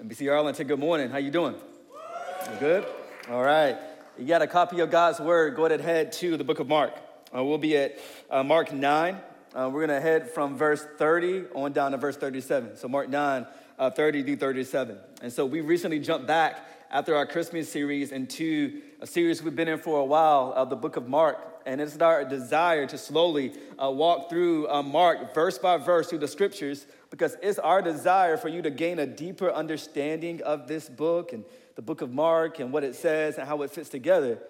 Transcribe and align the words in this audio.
NBC 0.00 0.32
Arlington, 0.32 0.66
good 0.66 0.78
morning. 0.78 1.10
How 1.10 1.18
you 1.18 1.30
doing? 1.30 1.54
You 1.54 2.58
good? 2.58 2.86
All 3.30 3.42
right. 3.42 3.76
You 4.18 4.24
got 4.24 4.40
a 4.40 4.46
copy 4.46 4.80
of 4.80 4.90
God's 4.90 5.20
Word, 5.20 5.56
go 5.56 5.66
ahead 5.66 5.78
and 5.78 5.86
head 5.86 6.12
to 6.12 6.38
the 6.38 6.44
book 6.44 6.58
of 6.58 6.66
Mark. 6.66 6.94
Uh, 7.36 7.44
we'll 7.44 7.58
be 7.58 7.76
at 7.76 7.98
uh, 8.30 8.42
Mark 8.42 8.72
9. 8.72 9.14
Uh, 9.54 9.70
we're 9.70 9.86
going 9.86 9.90
to 9.90 10.00
head 10.00 10.30
from 10.30 10.56
verse 10.56 10.86
30 10.96 11.48
on 11.54 11.74
down 11.74 11.90
to 11.90 11.98
verse 11.98 12.16
37. 12.16 12.78
So 12.78 12.88
Mark 12.88 13.10
9, 13.10 13.46
uh, 13.78 13.90
30 13.90 14.22
through 14.22 14.36
37. 14.36 14.96
And 15.20 15.30
so 15.30 15.44
we 15.44 15.60
recently 15.60 15.98
jumped 15.98 16.26
back 16.26 16.66
after 16.90 17.14
our 17.14 17.26
Christmas 17.26 17.70
series 17.70 18.10
into 18.10 18.80
a 19.02 19.06
series 19.06 19.42
we've 19.42 19.54
been 19.54 19.68
in 19.68 19.78
for 19.78 19.98
a 19.98 20.04
while 20.06 20.54
of 20.56 20.70
the 20.70 20.76
book 20.76 20.96
of 20.96 21.10
Mark. 21.10 21.59
And 21.70 21.80
it's 21.80 21.96
our 21.98 22.24
desire 22.24 22.84
to 22.88 22.98
slowly 22.98 23.52
uh, 23.80 23.92
walk 23.92 24.28
through 24.28 24.68
uh, 24.68 24.82
Mark 24.82 25.32
verse 25.32 25.56
by 25.56 25.76
verse 25.76 26.08
through 26.08 26.18
the 26.18 26.26
scriptures 26.26 26.84
because 27.10 27.36
it's 27.40 27.60
our 27.60 27.80
desire 27.80 28.36
for 28.36 28.48
you 28.48 28.60
to 28.62 28.70
gain 28.70 28.98
a 28.98 29.06
deeper 29.06 29.52
understanding 29.52 30.42
of 30.42 30.66
this 30.66 30.88
book 30.88 31.32
and 31.32 31.44
the 31.76 31.82
book 31.82 32.00
of 32.00 32.12
Mark 32.12 32.58
and 32.58 32.72
what 32.72 32.82
it 32.82 32.96
says 32.96 33.38
and 33.38 33.46
how 33.46 33.62
it 33.62 33.70
fits 33.70 33.88
together. 33.88 34.40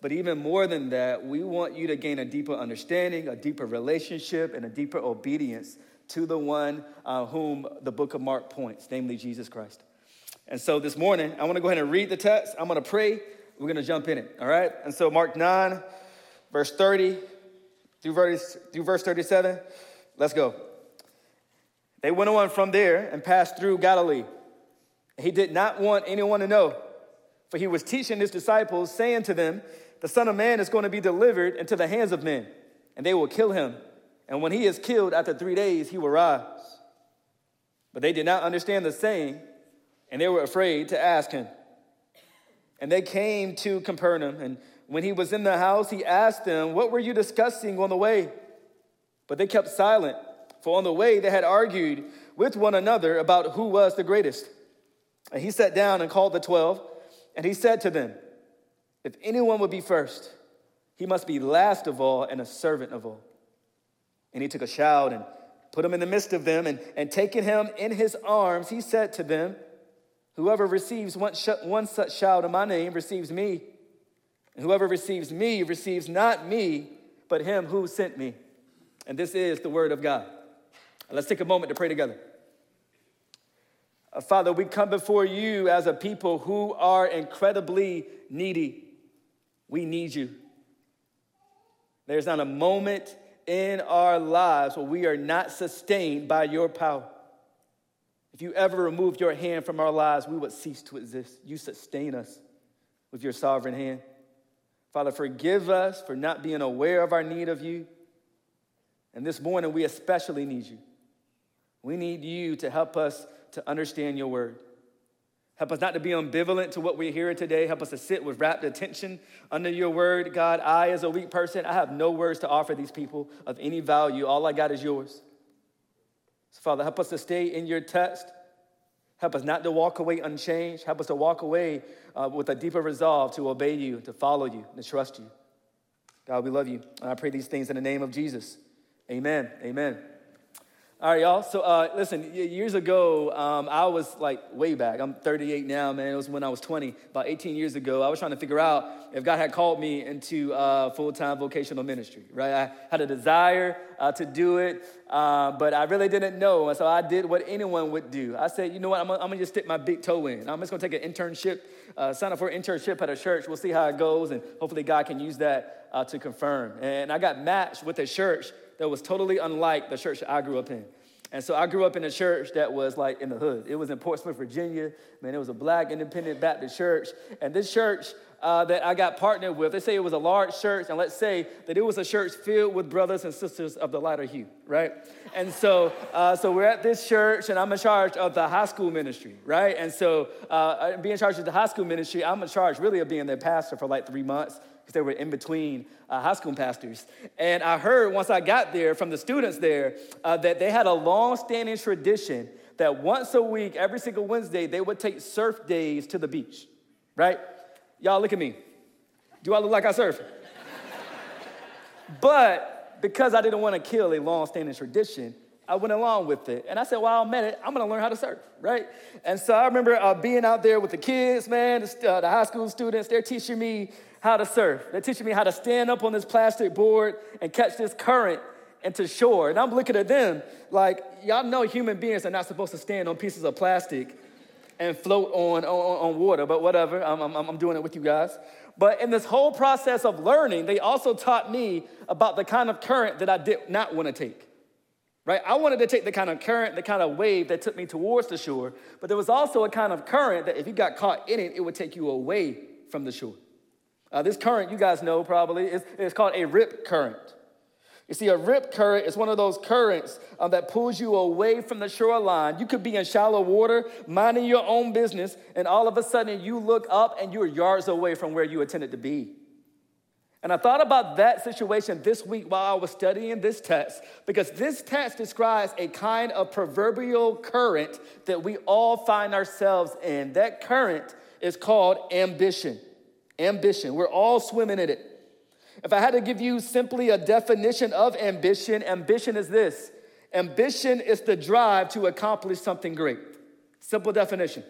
But 0.00 0.12
even 0.12 0.38
more 0.38 0.66
than 0.66 0.88
that, 0.88 1.22
we 1.22 1.44
want 1.44 1.76
you 1.76 1.86
to 1.88 1.96
gain 1.96 2.18
a 2.18 2.24
deeper 2.24 2.54
understanding, 2.54 3.28
a 3.28 3.36
deeper 3.36 3.66
relationship, 3.66 4.54
and 4.54 4.64
a 4.64 4.70
deeper 4.70 4.96
obedience 4.96 5.76
to 6.08 6.24
the 6.24 6.38
one 6.38 6.82
uh, 7.04 7.26
whom 7.26 7.66
the 7.82 7.92
book 7.92 8.14
of 8.14 8.22
Mark 8.22 8.48
points, 8.48 8.88
namely 8.90 9.18
Jesus 9.18 9.50
Christ. 9.50 9.82
And 10.48 10.58
so 10.58 10.80
this 10.80 10.96
morning, 10.96 11.34
I 11.38 11.44
want 11.44 11.56
to 11.56 11.60
go 11.60 11.68
ahead 11.68 11.76
and 11.76 11.90
read 11.90 12.08
the 12.08 12.16
text. 12.16 12.54
I'm 12.58 12.68
going 12.68 12.82
to 12.82 12.88
pray. 12.88 13.20
We're 13.58 13.66
going 13.66 13.76
to 13.76 13.82
jump 13.82 14.08
in 14.08 14.16
it, 14.16 14.34
all 14.40 14.48
right? 14.48 14.72
And 14.82 14.94
so, 14.94 15.10
Mark 15.10 15.36
9, 15.36 15.82
verse 16.52 16.72
30 16.72 17.18
through 18.02 18.12
verse, 18.12 18.56
through 18.72 18.84
verse 18.84 19.02
37. 19.02 19.58
Let's 20.16 20.32
go. 20.32 20.54
They 22.02 22.10
went 22.10 22.30
on 22.30 22.48
from 22.50 22.70
there 22.70 23.08
and 23.08 23.22
passed 23.22 23.58
through 23.58 23.78
Galilee. 23.78 24.24
He 25.18 25.30
did 25.30 25.52
not 25.52 25.80
want 25.80 26.04
anyone 26.06 26.40
to 26.40 26.48
know, 26.48 26.76
for 27.50 27.58
he 27.58 27.66
was 27.66 27.82
teaching 27.82 28.18
his 28.18 28.30
disciples, 28.30 28.92
saying 28.92 29.24
to 29.24 29.34
them, 29.34 29.60
The 30.00 30.08
Son 30.08 30.28
of 30.28 30.36
Man 30.36 30.60
is 30.60 30.70
going 30.70 30.84
to 30.84 30.90
be 30.90 31.00
delivered 31.00 31.56
into 31.56 31.76
the 31.76 31.86
hands 31.86 32.12
of 32.12 32.22
men, 32.22 32.46
and 32.96 33.04
they 33.04 33.12
will 33.12 33.28
kill 33.28 33.52
him. 33.52 33.74
And 34.28 34.40
when 34.40 34.52
he 34.52 34.64
is 34.64 34.78
killed, 34.78 35.12
after 35.12 35.34
three 35.34 35.54
days, 35.54 35.90
he 35.90 35.98
will 35.98 36.08
rise. 36.08 36.46
But 37.92 38.02
they 38.02 38.12
did 38.12 38.24
not 38.24 38.44
understand 38.44 38.84
the 38.84 38.92
saying, 38.92 39.40
and 40.10 40.20
they 40.20 40.28
were 40.28 40.42
afraid 40.42 40.88
to 40.88 41.00
ask 41.00 41.30
him. 41.32 41.48
And 42.80 42.90
they 42.90 43.02
came 43.02 43.56
to 43.56 43.80
Capernaum, 43.80 44.40
and 44.40 44.56
when 44.90 45.04
he 45.04 45.12
was 45.12 45.32
in 45.32 45.44
the 45.44 45.56
house, 45.56 45.88
he 45.88 46.04
asked 46.04 46.44
them, 46.44 46.74
What 46.74 46.90
were 46.90 46.98
you 46.98 47.14
discussing 47.14 47.78
on 47.78 47.90
the 47.90 47.96
way? 47.96 48.28
But 49.28 49.38
they 49.38 49.46
kept 49.46 49.68
silent. 49.68 50.16
For 50.62 50.76
on 50.76 50.82
the 50.82 50.92
way 50.92 51.20
they 51.20 51.30
had 51.30 51.44
argued 51.44 52.06
with 52.36 52.56
one 52.56 52.74
another 52.74 53.16
about 53.18 53.52
who 53.52 53.68
was 53.68 53.94
the 53.94 54.02
greatest. 54.02 54.46
And 55.30 55.40
he 55.40 55.52
sat 55.52 55.76
down 55.76 56.02
and 56.02 56.10
called 56.10 56.32
the 56.32 56.40
twelve, 56.40 56.82
and 57.36 57.46
he 57.46 57.54
said 57.54 57.80
to 57.82 57.90
them, 57.90 58.14
If 59.04 59.14
anyone 59.22 59.60
would 59.60 59.70
be 59.70 59.80
first, 59.80 60.32
he 60.96 61.06
must 61.06 61.24
be 61.24 61.38
last 61.38 61.86
of 61.86 62.00
all 62.00 62.24
and 62.24 62.40
a 62.40 62.44
servant 62.44 62.90
of 62.90 63.06
all. 63.06 63.20
And 64.32 64.42
he 64.42 64.48
took 64.48 64.62
a 64.62 64.66
child 64.66 65.12
and 65.12 65.24
put 65.72 65.84
him 65.84 65.94
in 65.94 66.00
the 66.00 66.06
midst 66.06 66.32
of 66.32 66.44
them, 66.44 66.66
and, 66.66 66.80
and 66.96 67.12
taking 67.12 67.44
him 67.44 67.70
in 67.78 67.92
his 67.92 68.16
arms, 68.26 68.68
he 68.68 68.80
said 68.80 69.12
to 69.12 69.22
them, 69.22 69.54
Whoever 70.34 70.66
receives 70.66 71.16
one, 71.16 71.34
sh- 71.34 71.62
one 71.62 71.86
such 71.86 72.18
child 72.18 72.44
in 72.44 72.50
my 72.50 72.64
name 72.64 72.92
receives 72.92 73.30
me. 73.30 73.62
And 74.60 74.66
whoever 74.66 74.86
receives 74.86 75.32
me 75.32 75.62
receives 75.62 76.06
not 76.06 76.46
me, 76.46 76.90
but 77.30 77.40
him 77.40 77.64
who 77.64 77.86
sent 77.86 78.18
me. 78.18 78.34
And 79.06 79.18
this 79.18 79.34
is 79.34 79.60
the 79.60 79.70
word 79.70 79.90
of 79.90 80.02
God. 80.02 80.26
Let's 81.10 81.26
take 81.26 81.40
a 81.40 81.46
moment 81.46 81.70
to 81.70 81.74
pray 81.74 81.88
together. 81.88 82.18
Uh, 84.12 84.20
Father, 84.20 84.52
we 84.52 84.66
come 84.66 84.90
before 84.90 85.24
you 85.24 85.70
as 85.70 85.86
a 85.86 85.94
people 85.94 86.40
who 86.40 86.74
are 86.74 87.06
incredibly 87.06 88.04
needy. 88.28 88.84
We 89.66 89.86
need 89.86 90.14
you. 90.14 90.34
There's 92.06 92.26
not 92.26 92.38
a 92.38 92.44
moment 92.44 93.16
in 93.46 93.80
our 93.80 94.18
lives 94.18 94.76
where 94.76 94.84
we 94.84 95.06
are 95.06 95.16
not 95.16 95.52
sustained 95.52 96.28
by 96.28 96.44
your 96.44 96.68
power. 96.68 97.08
If 98.34 98.42
you 98.42 98.52
ever 98.52 98.76
removed 98.76 99.22
your 99.22 99.32
hand 99.32 99.64
from 99.64 99.80
our 99.80 99.90
lives, 99.90 100.28
we 100.28 100.36
would 100.36 100.52
cease 100.52 100.82
to 100.82 100.98
exist. 100.98 101.32
You 101.46 101.56
sustain 101.56 102.14
us 102.14 102.38
with 103.10 103.22
your 103.22 103.32
sovereign 103.32 103.74
hand. 103.74 104.02
Father, 104.92 105.12
forgive 105.12 105.70
us 105.70 106.02
for 106.02 106.16
not 106.16 106.42
being 106.42 106.62
aware 106.62 107.02
of 107.02 107.12
our 107.12 107.22
need 107.22 107.48
of 107.48 107.62
you. 107.62 107.86
And 109.14 109.26
this 109.26 109.40
morning, 109.40 109.72
we 109.72 109.84
especially 109.84 110.44
need 110.44 110.66
you. 110.66 110.78
We 111.82 111.96
need 111.96 112.24
you 112.24 112.56
to 112.56 112.70
help 112.70 112.96
us 112.96 113.26
to 113.52 113.68
understand 113.68 114.18
your 114.18 114.28
word. 114.28 114.58
Help 115.56 115.72
us 115.72 115.80
not 115.80 115.94
to 115.94 116.00
be 116.00 116.10
ambivalent 116.10 116.70
to 116.72 116.80
what 116.80 116.96
we're 116.96 117.12
hearing 117.12 117.36
today. 117.36 117.66
Help 117.66 117.82
us 117.82 117.90
to 117.90 117.98
sit 117.98 118.24
with 118.24 118.40
rapt 118.40 118.64
attention 118.64 119.20
under 119.50 119.68
your 119.68 119.90
word. 119.90 120.32
God, 120.32 120.60
I, 120.60 120.90
as 120.90 121.02
a 121.02 121.10
weak 121.10 121.30
person, 121.30 121.66
I 121.66 121.74
have 121.74 121.92
no 121.92 122.10
words 122.10 122.38
to 122.40 122.48
offer 122.48 122.74
these 122.74 122.90
people 122.90 123.28
of 123.46 123.58
any 123.60 123.80
value. 123.80 124.26
All 124.26 124.46
I 124.46 124.52
got 124.52 124.72
is 124.72 124.82
yours. 124.82 125.20
So, 126.52 126.60
Father, 126.62 126.82
help 126.82 126.98
us 126.98 127.10
to 127.10 127.18
stay 127.18 127.54
in 127.54 127.66
your 127.66 127.80
text. 127.80 128.26
Help 129.20 129.34
us 129.34 129.44
not 129.44 129.62
to 129.64 129.70
walk 129.70 129.98
away 129.98 130.20
unchanged. 130.20 130.84
Help 130.84 131.00
us 131.00 131.06
to 131.06 131.14
walk 131.14 131.42
away 131.42 131.82
uh, 132.16 132.28
with 132.32 132.48
a 132.48 132.54
deeper 132.54 132.80
resolve 132.80 133.34
to 133.36 133.50
obey 133.50 133.74
you, 133.74 134.00
to 134.00 134.14
follow 134.14 134.46
you, 134.46 134.64
to 134.74 134.82
trust 134.82 135.18
you. 135.18 135.30
God, 136.26 136.42
we 136.42 136.50
love 136.50 136.68
you. 136.68 136.80
And 137.02 137.10
I 137.10 137.14
pray 137.14 137.28
these 137.28 137.46
things 137.46 137.68
in 137.68 137.76
the 137.76 137.82
name 137.82 138.02
of 138.02 138.12
Jesus. 138.12 138.56
Amen. 139.10 139.50
Amen. 139.62 139.98
All 141.02 141.12
right, 141.12 141.22
y'all. 141.22 141.42
So, 141.42 141.60
uh, 141.60 141.88
listen, 141.96 142.34
years 142.34 142.74
ago, 142.74 143.32
um, 143.34 143.70
I 143.70 143.86
was 143.86 144.14
like 144.18 144.42
way 144.52 144.74
back. 144.74 145.00
I'm 145.00 145.14
38 145.14 145.64
now, 145.64 145.94
man. 145.94 146.12
It 146.12 146.14
was 146.14 146.28
when 146.28 146.42
I 146.42 146.50
was 146.50 146.60
20, 146.60 146.94
about 147.10 147.26
18 147.26 147.56
years 147.56 147.74
ago. 147.74 148.02
I 148.02 148.08
was 148.08 148.18
trying 148.18 148.32
to 148.32 148.36
figure 148.36 148.58
out 148.58 148.84
if 149.14 149.24
God 149.24 149.38
had 149.38 149.50
called 149.50 149.80
me 149.80 150.04
into 150.04 150.52
uh, 150.52 150.90
full 150.90 151.10
time 151.10 151.38
vocational 151.38 151.84
ministry, 151.84 152.24
right? 152.34 152.52
I 152.52 152.72
had 152.90 153.00
a 153.00 153.06
desire 153.06 153.78
uh, 153.98 154.12
to 154.12 154.26
do 154.26 154.58
it, 154.58 154.84
uh, 155.08 155.52
but 155.52 155.72
I 155.72 155.84
really 155.84 156.10
didn't 156.10 156.38
know. 156.38 156.68
And 156.68 156.76
so 156.76 156.86
I 156.86 157.00
did 157.00 157.24
what 157.24 157.44
anyone 157.48 157.92
would 157.92 158.10
do. 158.10 158.36
I 158.38 158.48
said, 158.48 158.74
you 158.74 158.78
know 158.78 158.90
what? 158.90 159.00
I'm 159.00 159.10
I'm 159.10 159.20
gonna 159.20 159.38
just 159.38 159.54
stick 159.54 159.66
my 159.66 159.78
big 159.78 160.02
toe 160.02 160.26
in. 160.26 160.50
I'm 160.50 160.60
just 160.60 160.70
gonna 160.70 160.86
take 160.86 161.02
an 161.02 161.10
internship, 161.10 161.60
uh, 161.96 162.12
sign 162.12 162.30
up 162.30 162.38
for 162.38 162.48
an 162.48 162.60
internship 162.60 163.00
at 163.00 163.08
a 163.08 163.16
church. 163.16 163.48
We'll 163.48 163.56
see 163.56 163.70
how 163.70 163.86
it 163.86 163.96
goes, 163.96 164.32
and 164.32 164.42
hopefully 164.60 164.82
God 164.82 165.06
can 165.06 165.18
use 165.18 165.38
that 165.38 165.88
uh, 165.94 166.04
to 166.04 166.18
confirm. 166.18 166.74
And 166.82 167.10
I 167.10 167.16
got 167.16 167.40
matched 167.40 167.84
with 167.84 167.98
a 168.00 168.06
church 168.06 168.52
that 168.80 168.88
was 168.88 169.02
totally 169.02 169.36
unlike 169.36 169.90
the 169.90 169.98
church 169.98 170.22
I 170.26 170.40
grew 170.40 170.58
up 170.58 170.70
in. 170.70 170.86
And 171.32 171.44
so 171.44 171.54
I 171.54 171.66
grew 171.66 171.84
up 171.84 171.96
in 171.96 172.04
a 172.04 172.10
church 172.10 172.48
that 172.54 172.72
was 172.72 172.96
like 172.96 173.20
in 173.20 173.28
the 173.28 173.36
hood. 173.36 173.66
It 173.68 173.76
was 173.76 173.90
in 173.90 173.98
Portsmouth, 173.98 174.38
Virginia. 174.38 174.90
Man, 175.20 175.34
it 175.34 175.38
was 175.38 175.50
a 175.50 175.54
black 175.54 175.90
independent 175.90 176.40
Baptist 176.40 176.78
church. 176.78 177.08
And 177.42 177.52
this 177.52 177.70
church 177.70 178.06
uh, 178.42 178.64
that 178.64 178.84
I 178.84 178.94
got 178.94 179.18
partnered 179.18 179.54
with, 179.54 179.72
they 179.72 179.80
say 179.80 179.94
it 179.94 180.02
was 180.02 180.14
a 180.14 180.18
large 180.18 180.58
church, 180.58 180.86
and 180.88 180.96
let's 180.96 181.14
say 181.14 181.46
that 181.66 181.76
it 181.76 181.84
was 181.84 181.98
a 181.98 182.04
church 182.06 182.32
filled 182.32 182.74
with 182.74 182.88
brothers 182.88 183.26
and 183.26 183.34
sisters 183.34 183.76
of 183.76 183.92
the 183.92 184.00
lighter 184.00 184.24
hue, 184.24 184.46
right? 184.66 184.92
And 185.34 185.52
so, 185.52 185.92
uh, 186.14 186.36
so 186.36 186.50
we're 186.50 186.64
at 186.64 186.82
this 186.82 187.06
church, 187.06 187.50
and 187.50 187.58
I'm 187.58 187.70
in 187.70 187.78
charge 187.78 188.16
of 188.16 188.34
the 188.34 188.48
high 188.48 188.64
school 188.64 188.90
ministry, 188.90 189.36
right? 189.44 189.76
And 189.78 189.92
so, 189.92 190.28
uh, 190.48 190.96
being 190.96 191.12
in 191.12 191.18
charge 191.18 191.38
of 191.38 191.44
the 191.44 191.52
high 191.52 191.66
school 191.66 191.84
ministry, 191.84 192.24
I'm 192.24 192.42
in 192.42 192.48
charge 192.48 192.78
really 192.78 193.00
of 193.00 193.08
being 193.08 193.26
their 193.26 193.36
pastor 193.36 193.76
for 193.76 193.86
like 193.86 194.06
three 194.06 194.22
months 194.22 194.58
because 194.80 194.94
they 194.94 195.00
were 195.00 195.12
in 195.12 195.30
between 195.30 195.86
uh, 196.08 196.20
high 196.20 196.34
school 196.34 196.54
pastors. 196.54 197.06
And 197.38 197.62
I 197.62 197.78
heard 197.78 198.12
once 198.12 198.30
I 198.30 198.40
got 198.40 198.72
there 198.72 198.94
from 198.94 199.10
the 199.10 199.18
students 199.18 199.58
there 199.58 199.96
uh, 200.24 200.36
that 200.38 200.58
they 200.58 200.70
had 200.70 200.86
a 200.86 200.92
long 200.92 201.36
standing 201.36 201.76
tradition 201.76 202.48
that 202.76 203.02
once 203.02 203.34
a 203.34 203.42
week, 203.42 203.76
every 203.76 203.98
single 204.00 204.26
Wednesday, 204.26 204.66
they 204.66 204.80
would 204.80 204.98
take 204.98 205.20
surf 205.20 205.66
days 205.66 206.06
to 206.08 206.18
the 206.18 206.26
beach, 206.26 206.66
right? 207.14 207.38
Y'all 208.00 208.20
look 208.20 208.32
at 208.32 208.38
me. 208.38 208.56
Do 209.42 209.54
I 209.54 209.58
look 209.58 209.70
like 209.70 209.84
I 209.84 209.92
surf? 209.92 210.20
but 212.20 212.98
because 213.02 213.34
I 213.34 213.42
didn't 213.42 213.60
want 213.60 213.74
to 213.74 213.90
kill 213.90 214.12
a 214.14 214.18
long 214.18 214.46
standing 214.46 214.74
tradition, 214.74 215.34
I 215.70 215.76
went 215.76 215.92
along 215.92 216.26
with 216.26 216.48
it. 216.48 216.66
And 216.68 216.80
I 216.80 216.82
said, 216.82 216.96
well, 216.96 217.22
I'm 217.22 217.32
at 217.32 217.44
it. 217.44 217.60
I'm 217.64 217.72
going 217.72 217.86
to 217.86 217.90
learn 217.90 218.02
how 218.02 218.08
to 218.08 218.16
surf, 218.16 218.40
right? 218.60 218.88
And 219.24 219.38
so 219.38 219.54
I 219.54 219.66
remember 219.66 219.94
uh, 219.94 220.14
being 220.14 220.44
out 220.44 220.64
there 220.64 220.80
with 220.80 220.90
the 220.90 220.96
kids, 220.96 221.46
man, 221.46 221.82
the, 221.82 222.10
uh, 222.10 222.20
the 222.20 222.28
high 222.28 222.42
school 222.42 222.68
students. 222.68 223.06
They're 223.06 223.22
teaching 223.22 223.56
me 223.56 223.92
how 224.18 224.36
to 224.36 224.44
surf. 224.44 224.88
They're 224.90 225.00
teaching 225.00 225.26
me 225.26 225.30
how 225.30 225.44
to 225.44 225.52
stand 225.52 225.88
up 225.88 226.02
on 226.02 226.12
this 226.12 226.24
plastic 226.24 226.74
board 226.74 227.14
and 227.40 227.52
catch 227.52 227.76
this 227.76 227.94
current 227.94 228.40
into 228.82 229.06
shore. 229.06 229.48
And 229.48 229.60
I'm 229.60 229.72
looking 229.72 229.94
at 229.94 230.08
them 230.08 230.42
like, 230.72 231.04
y'all 231.22 231.44
know 231.44 231.62
human 231.62 232.00
beings 232.00 232.26
are 232.26 232.30
not 232.30 232.46
supposed 232.46 232.72
to 232.72 232.78
stand 232.78 233.08
on 233.08 233.14
pieces 233.14 233.44
of 233.44 233.54
plastic 233.54 234.18
and 234.80 234.98
float 234.98 235.30
on, 235.32 235.64
on, 235.64 236.14
on 236.14 236.18
water, 236.18 236.46
but 236.46 236.62
whatever, 236.62 237.00
I'm, 237.00 237.20
I'm, 237.20 237.36
I'm 237.36 237.58
doing 237.58 237.76
it 237.76 237.82
with 237.82 237.94
you 237.94 238.02
guys. 238.02 238.36
But 238.76 239.00
in 239.00 239.10
this 239.10 239.24
whole 239.24 239.52
process 239.52 240.04
of 240.04 240.18
learning, 240.18 240.66
they 240.66 240.80
also 240.80 241.14
taught 241.14 241.52
me 241.52 241.84
about 242.08 242.34
the 242.34 242.44
kind 242.44 242.68
of 242.68 242.80
current 242.80 243.20
that 243.20 243.28
I 243.28 243.38
did 243.38 243.68
not 243.68 243.94
want 243.94 244.06
to 244.06 244.12
take. 244.12 244.49
Right? 245.26 245.42
I 245.46 245.54
wanted 245.56 245.78
to 245.80 245.86
take 245.86 246.04
the 246.04 246.12
kind 246.12 246.30
of 246.30 246.40
current, 246.40 246.76
the 246.76 246.82
kind 246.82 247.02
of 247.02 247.16
wave 247.16 247.48
that 247.48 247.60
took 247.60 247.76
me 247.76 247.86
towards 247.86 248.28
the 248.28 248.38
shore, 248.38 248.72
but 249.00 249.08
there 249.08 249.16
was 249.16 249.28
also 249.28 249.64
a 249.64 249.70
kind 249.70 249.92
of 249.92 250.06
current 250.06 250.46
that 250.46 250.56
if 250.56 250.66
you 250.66 250.72
got 250.72 250.96
caught 250.96 251.28
in 251.28 251.38
it, 251.38 251.52
it 251.54 251.60
would 251.60 251.74
take 251.74 251.94
you 251.94 252.08
away 252.10 252.58
from 252.90 253.04
the 253.04 253.12
shore. 253.12 253.34
Uh, 254.10 254.22
this 254.22 254.36
current, 254.36 254.72
you 254.72 254.78
guys 254.78 255.02
know 255.02 255.22
probably, 255.22 255.66
is, 255.66 256.12
called 256.14 256.32
a 256.34 256.44
rip 256.44 256.84
current. 256.84 257.34
You 258.08 258.14
see, 258.14 258.26
a 258.26 258.36
rip 258.36 258.72
current 258.72 259.06
is 259.06 259.16
one 259.16 259.28
of 259.28 259.36
those 259.36 259.56
currents 259.56 260.18
um, 260.40 260.50
that 260.50 260.68
pulls 260.68 260.98
you 260.98 261.14
away 261.14 261.60
from 261.60 261.78
the 261.78 261.88
shoreline. 261.88 262.58
You 262.58 262.66
could 262.66 262.82
be 262.82 262.96
in 262.96 263.04
shallow 263.04 263.40
water, 263.40 263.84
minding 264.08 264.46
your 264.46 264.66
own 264.66 264.92
business, 264.92 265.36
and 265.54 265.68
all 265.68 265.86
of 265.86 265.96
a 265.96 266.02
sudden 266.02 266.40
you 266.40 266.58
look 266.58 266.88
up 266.90 267.18
and 267.20 267.32
you're 267.32 267.46
yards 267.46 267.86
away 267.86 268.16
from 268.16 268.32
where 268.34 268.42
you 268.42 268.62
intended 268.62 268.90
to 268.90 268.96
be. 268.96 269.36
And 270.42 270.52
I 270.52 270.56
thought 270.56 270.80
about 270.80 271.18
that 271.18 271.44
situation 271.44 272.02
this 272.02 272.24
week 272.24 272.50
while 272.50 272.74
I 272.76 272.80
was 272.80 272.90
studying 272.90 273.40
this 273.40 273.60
text, 273.60 274.02
because 274.24 274.50
this 274.52 274.80
text 274.80 275.18
describes 275.18 275.74
a 275.76 275.88
kind 275.88 276.32
of 276.32 276.50
proverbial 276.50 277.36
current 277.36 278.00
that 278.24 278.42
we 278.42 278.56
all 278.58 278.96
find 279.04 279.34
ourselves 279.34 279.92
in. 280.02 280.32
That 280.32 280.62
current 280.62 281.14
is 281.42 281.56
called 281.56 281.98
ambition. 282.10 282.78
Ambition. 283.38 283.94
We're 283.94 284.08
all 284.08 284.40
swimming 284.40 284.78
in 284.78 284.88
it. 284.88 285.06
If 285.84 285.92
I 285.92 286.00
had 286.00 286.12
to 286.12 286.20
give 286.20 286.40
you 286.40 286.60
simply 286.60 287.10
a 287.10 287.18
definition 287.18 287.92
of 287.92 288.16
ambition, 288.16 288.82
ambition 288.82 289.36
is 289.36 289.48
this 289.48 289.92
ambition 290.32 291.00
is 291.00 291.22
the 291.22 291.34
drive 291.34 291.88
to 291.88 292.06
accomplish 292.06 292.60
something 292.60 292.94
great. 292.94 293.18
Simple 293.80 294.12
definition. 294.12 294.62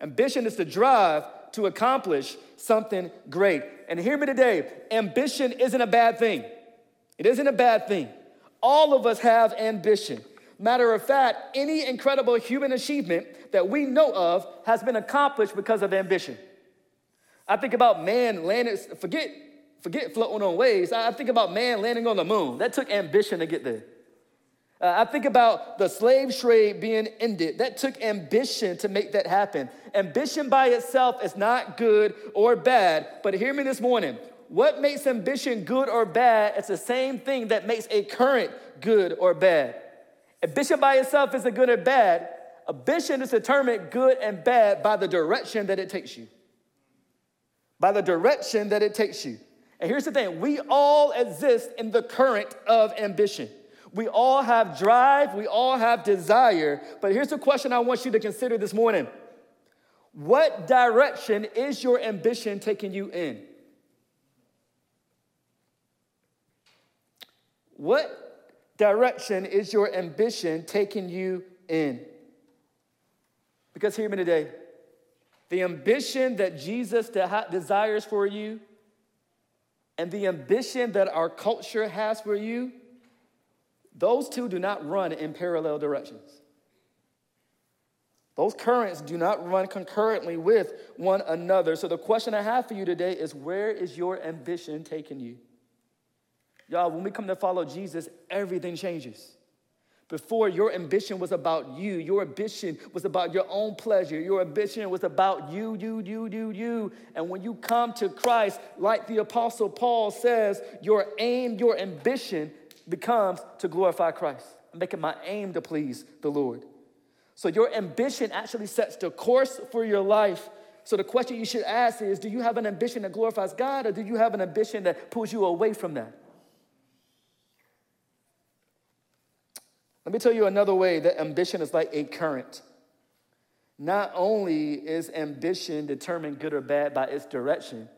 Ambition 0.00 0.44
is 0.44 0.56
the 0.56 0.64
drive 0.64 1.24
to 1.52 1.66
accomplish 1.66 2.36
something 2.56 3.10
great. 3.28 3.62
And 3.88 3.98
hear 3.98 4.16
me 4.16 4.26
today 4.26 4.70
ambition 4.90 5.52
isn't 5.52 5.80
a 5.80 5.86
bad 5.86 6.18
thing. 6.18 6.44
It 7.18 7.26
isn't 7.26 7.46
a 7.46 7.52
bad 7.52 7.88
thing. 7.88 8.08
All 8.62 8.94
of 8.94 9.06
us 9.06 9.18
have 9.20 9.52
ambition. 9.54 10.22
Matter 10.58 10.94
of 10.94 11.04
fact, 11.04 11.56
any 11.56 11.86
incredible 11.86 12.34
human 12.36 12.72
achievement 12.72 13.26
that 13.52 13.68
we 13.68 13.84
know 13.84 14.12
of 14.12 14.46
has 14.64 14.82
been 14.82 14.96
accomplished 14.96 15.56
because 15.56 15.82
of 15.82 15.92
ambition. 15.92 16.38
I 17.48 17.56
think 17.56 17.74
about 17.74 18.04
man 18.04 18.44
landing, 18.44 18.76
forget 19.00 19.30
forget 19.82 20.14
floating 20.14 20.42
on 20.42 20.56
waves. 20.56 20.92
I 20.92 21.10
think 21.12 21.28
about 21.28 21.52
man 21.52 21.82
landing 21.82 22.06
on 22.06 22.16
the 22.16 22.24
moon. 22.24 22.58
That 22.58 22.72
took 22.72 22.90
ambition 22.90 23.40
to 23.40 23.46
get 23.46 23.64
there. 23.64 23.82
Uh, 24.82 24.94
I 24.96 25.04
think 25.04 25.26
about 25.26 25.78
the 25.78 25.88
slave 25.88 26.36
trade 26.36 26.80
being 26.80 27.06
ended. 27.20 27.58
That 27.58 27.76
took 27.76 28.02
ambition 28.02 28.76
to 28.78 28.88
make 28.88 29.12
that 29.12 29.28
happen. 29.28 29.70
Ambition 29.94 30.48
by 30.48 30.68
itself 30.68 31.22
is 31.22 31.36
not 31.36 31.76
good 31.76 32.14
or 32.34 32.56
bad, 32.56 33.06
but 33.22 33.34
hear 33.34 33.54
me 33.54 33.62
this 33.62 33.80
morning. 33.80 34.18
What 34.48 34.80
makes 34.80 35.06
ambition 35.06 35.62
good 35.62 35.88
or 35.88 36.04
bad? 36.04 36.54
It's 36.56 36.68
the 36.68 36.76
same 36.76 37.20
thing 37.20 37.48
that 37.48 37.66
makes 37.66 37.86
a 37.90 38.02
current 38.02 38.50
good 38.80 39.16
or 39.20 39.34
bad. 39.34 39.76
Ambition 40.42 40.80
by 40.80 40.96
itself 40.96 41.32
isn't 41.36 41.54
good 41.54 41.70
or 41.70 41.76
bad. 41.76 42.28
Ambition 42.68 43.22
is 43.22 43.30
determined 43.30 43.90
good 43.92 44.18
and 44.18 44.42
bad 44.42 44.82
by 44.82 44.96
the 44.96 45.06
direction 45.06 45.68
that 45.68 45.78
it 45.78 45.90
takes 45.90 46.16
you. 46.16 46.26
By 47.78 47.92
the 47.92 48.02
direction 48.02 48.68
that 48.70 48.82
it 48.82 48.94
takes 48.94 49.24
you. 49.24 49.38
And 49.78 49.88
here's 49.88 50.04
the 50.04 50.12
thing 50.12 50.40
we 50.40 50.58
all 50.68 51.12
exist 51.12 51.70
in 51.78 51.92
the 51.92 52.02
current 52.02 52.52
of 52.66 52.92
ambition. 52.98 53.48
We 53.94 54.08
all 54.08 54.42
have 54.42 54.78
drive, 54.78 55.34
we 55.34 55.46
all 55.46 55.76
have 55.76 56.02
desire. 56.02 56.82
But 57.00 57.12
here's 57.12 57.28
the 57.28 57.38
question 57.38 57.72
I 57.72 57.78
want 57.80 58.04
you 58.04 58.10
to 58.12 58.20
consider 58.20 58.56
this 58.56 58.72
morning 58.72 59.06
What 60.12 60.66
direction 60.66 61.44
is 61.56 61.82
your 61.82 62.00
ambition 62.00 62.58
taking 62.58 62.92
you 62.92 63.10
in? 63.10 63.42
What 67.76 68.76
direction 68.76 69.44
is 69.44 69.72
your 69.72 69.94
ambition 69.94 70.64
taking 70.64 71.08
you 71.08 71.44
in? 71.68 72.00
Because 73.74 73.96
hear 73.96 74.08
me 74.08 74.16
today. 74.16 74.48
The 75.48 75.62
ambition 75.62 76.36
that 76.36 76.58
Jesus 76.58 77.08
desires 77.08 78.04
for 78.04 78.26
you 78.26 78.60
and 79.98 80.10
the 80.10 80.26
ambition 80.26 80.92
that 80.92 81.08
our 81.08 81.28
culture 81.28 81.88
has 81.88 82.20
for 82.20 82.34
you, 82.34 82.72
those 83.94 84.28
two 84.28 84.48
do 84.48 84.58
not 84.58 84.86
run 84.86 85.12
in 85.12 85.32
parallel 85.32 85.78
directions. 85.78 86.42
Those 88.34 88.54
currents 88.54 89.02
do 89.02 89.18
not 89.18 89.46
run 89.46 89.66
concurrently 89.66 90.38
with 90.38 90.72
one 90.96 91.20
another. 91.26 91.76
So, 91.76 91.86
the 91.86 91.98
question 91.98 92.32
I 92.32 92.40
have 92.40 92.66
for 92.66 92.74
you 92.74 92.84
today 92.84 93.12
is 93.12 93.34
where 93.34 93.70
is 93.70 93.96
your 93.96 94.22
ambition 94.22 94.84
taking 94.84 95.20
you? 95.20 95.36
Y'all, 96.68 96.90
when 96.90 97.04
we 97.04 97.10
come 97.10 97.26
to 97.26 97.36
follow 97.36 97.64
Jesus, 97.64 98.08
everything 98.30 98.74
changes. 98.74 99.36
Before, 100.08 100.48
your 100.48 100.72
ambition 100.72 101.18
was 101.18 101.32
about 101.32 101.78
you. 101.78 101.94
Your 101.94 102.20
ambition 102.20 102.78
was 102.92 103.06
about 103.06 103.32
your 103.32 103.46
own 103.48 103.74
pleasure. 103.74 104.20
Your 104.20 104.42
ambition 104.42 104.90
was 104.90 105.04
about 105.04 105.50
you, 105.50 105.74
you, 105.74 106.00
you, 106.00 106.26
you, 106.26 106.50
you. 106.50 106.92
And 107.14 107.30
when 107.30 107.42
you 107.42 107.54
come 107.54 107.94
to 107.94 108.10
Christ, 108.10 108.60
like 108.76 109.06
the 109.06 109.18
Apostle 109.18 109.70
Paul 109.70 110.10
says, 110.10 110.60
your 110.82 111.06
aim, 111.18 111.58
your 111.58 111.78
ambition 111.78 112.52
becomes 112.92 113.40
to 113.56 113.68
glorify 113.68 114.10
Christ. 114.10 114.44
I'm 114.74 114.78
making 114.78 115.00
my 115.00 115.16
aim 115.24 115.54
to 115.54 115.62
please 115.62 116.04
the 116.20 116.28
Lord. 116.28 116.66
So 117.34 117.48
your 117.48 117.74
ambition 117.74 118.30
actually 118.32 118.66
sets 118.66 118.96
the 118.96 119.10
course 119.10 119.58
for 119.70 119.82
your 119.82 120.02
life. 120.02 120.50
So 120.84 120.98
the 120.98 121.04
question 121.04 121.38
you 121.38 121.46
should 121.46 121.62
ask 121.62 122.02
is 122.02 122.18
do 122.18 122.28
you 122.28 122.40
have 122.40 122.58
an 122.58 122.66
ambition 122.66 123.00
that 123.02 123.12
glorifies 123.12 123.54
God, 123.54 123.86
or 123.86 123.92
do 123.92 124.02
you 124.02 124.16
have 124.16 124.34
an 124.34 124.42
ambition 124.42 124.84
that 124.84 125.10
pulls 125.10 125.32
you 125.32 125.46
away 125.46 125.72
from 125.72 125.94
that? 125.94 126.12
Let 130.04 130.12
me 130.12 130.18
tell 130.18 130.32
you 130.32 130.44
another 130.44 130.74
way 130.74 131.00
that 131.00 131.18
ambition 131.18 131.62
is 131.62 131.72
like 131.72 131.88
a 131.94 132.04
current. 132.04 132.60
Not 133.78 134.12
only 134.14 134.74
is 134.74 135.08
ambition 135.08 135.86
determined 135.86 136.40
good 136.40 136.52
or 136.52 136.60
bad 136.60 136.92
by 136.92 137.06
its 137.06 137.24
direction, 137.24 137.88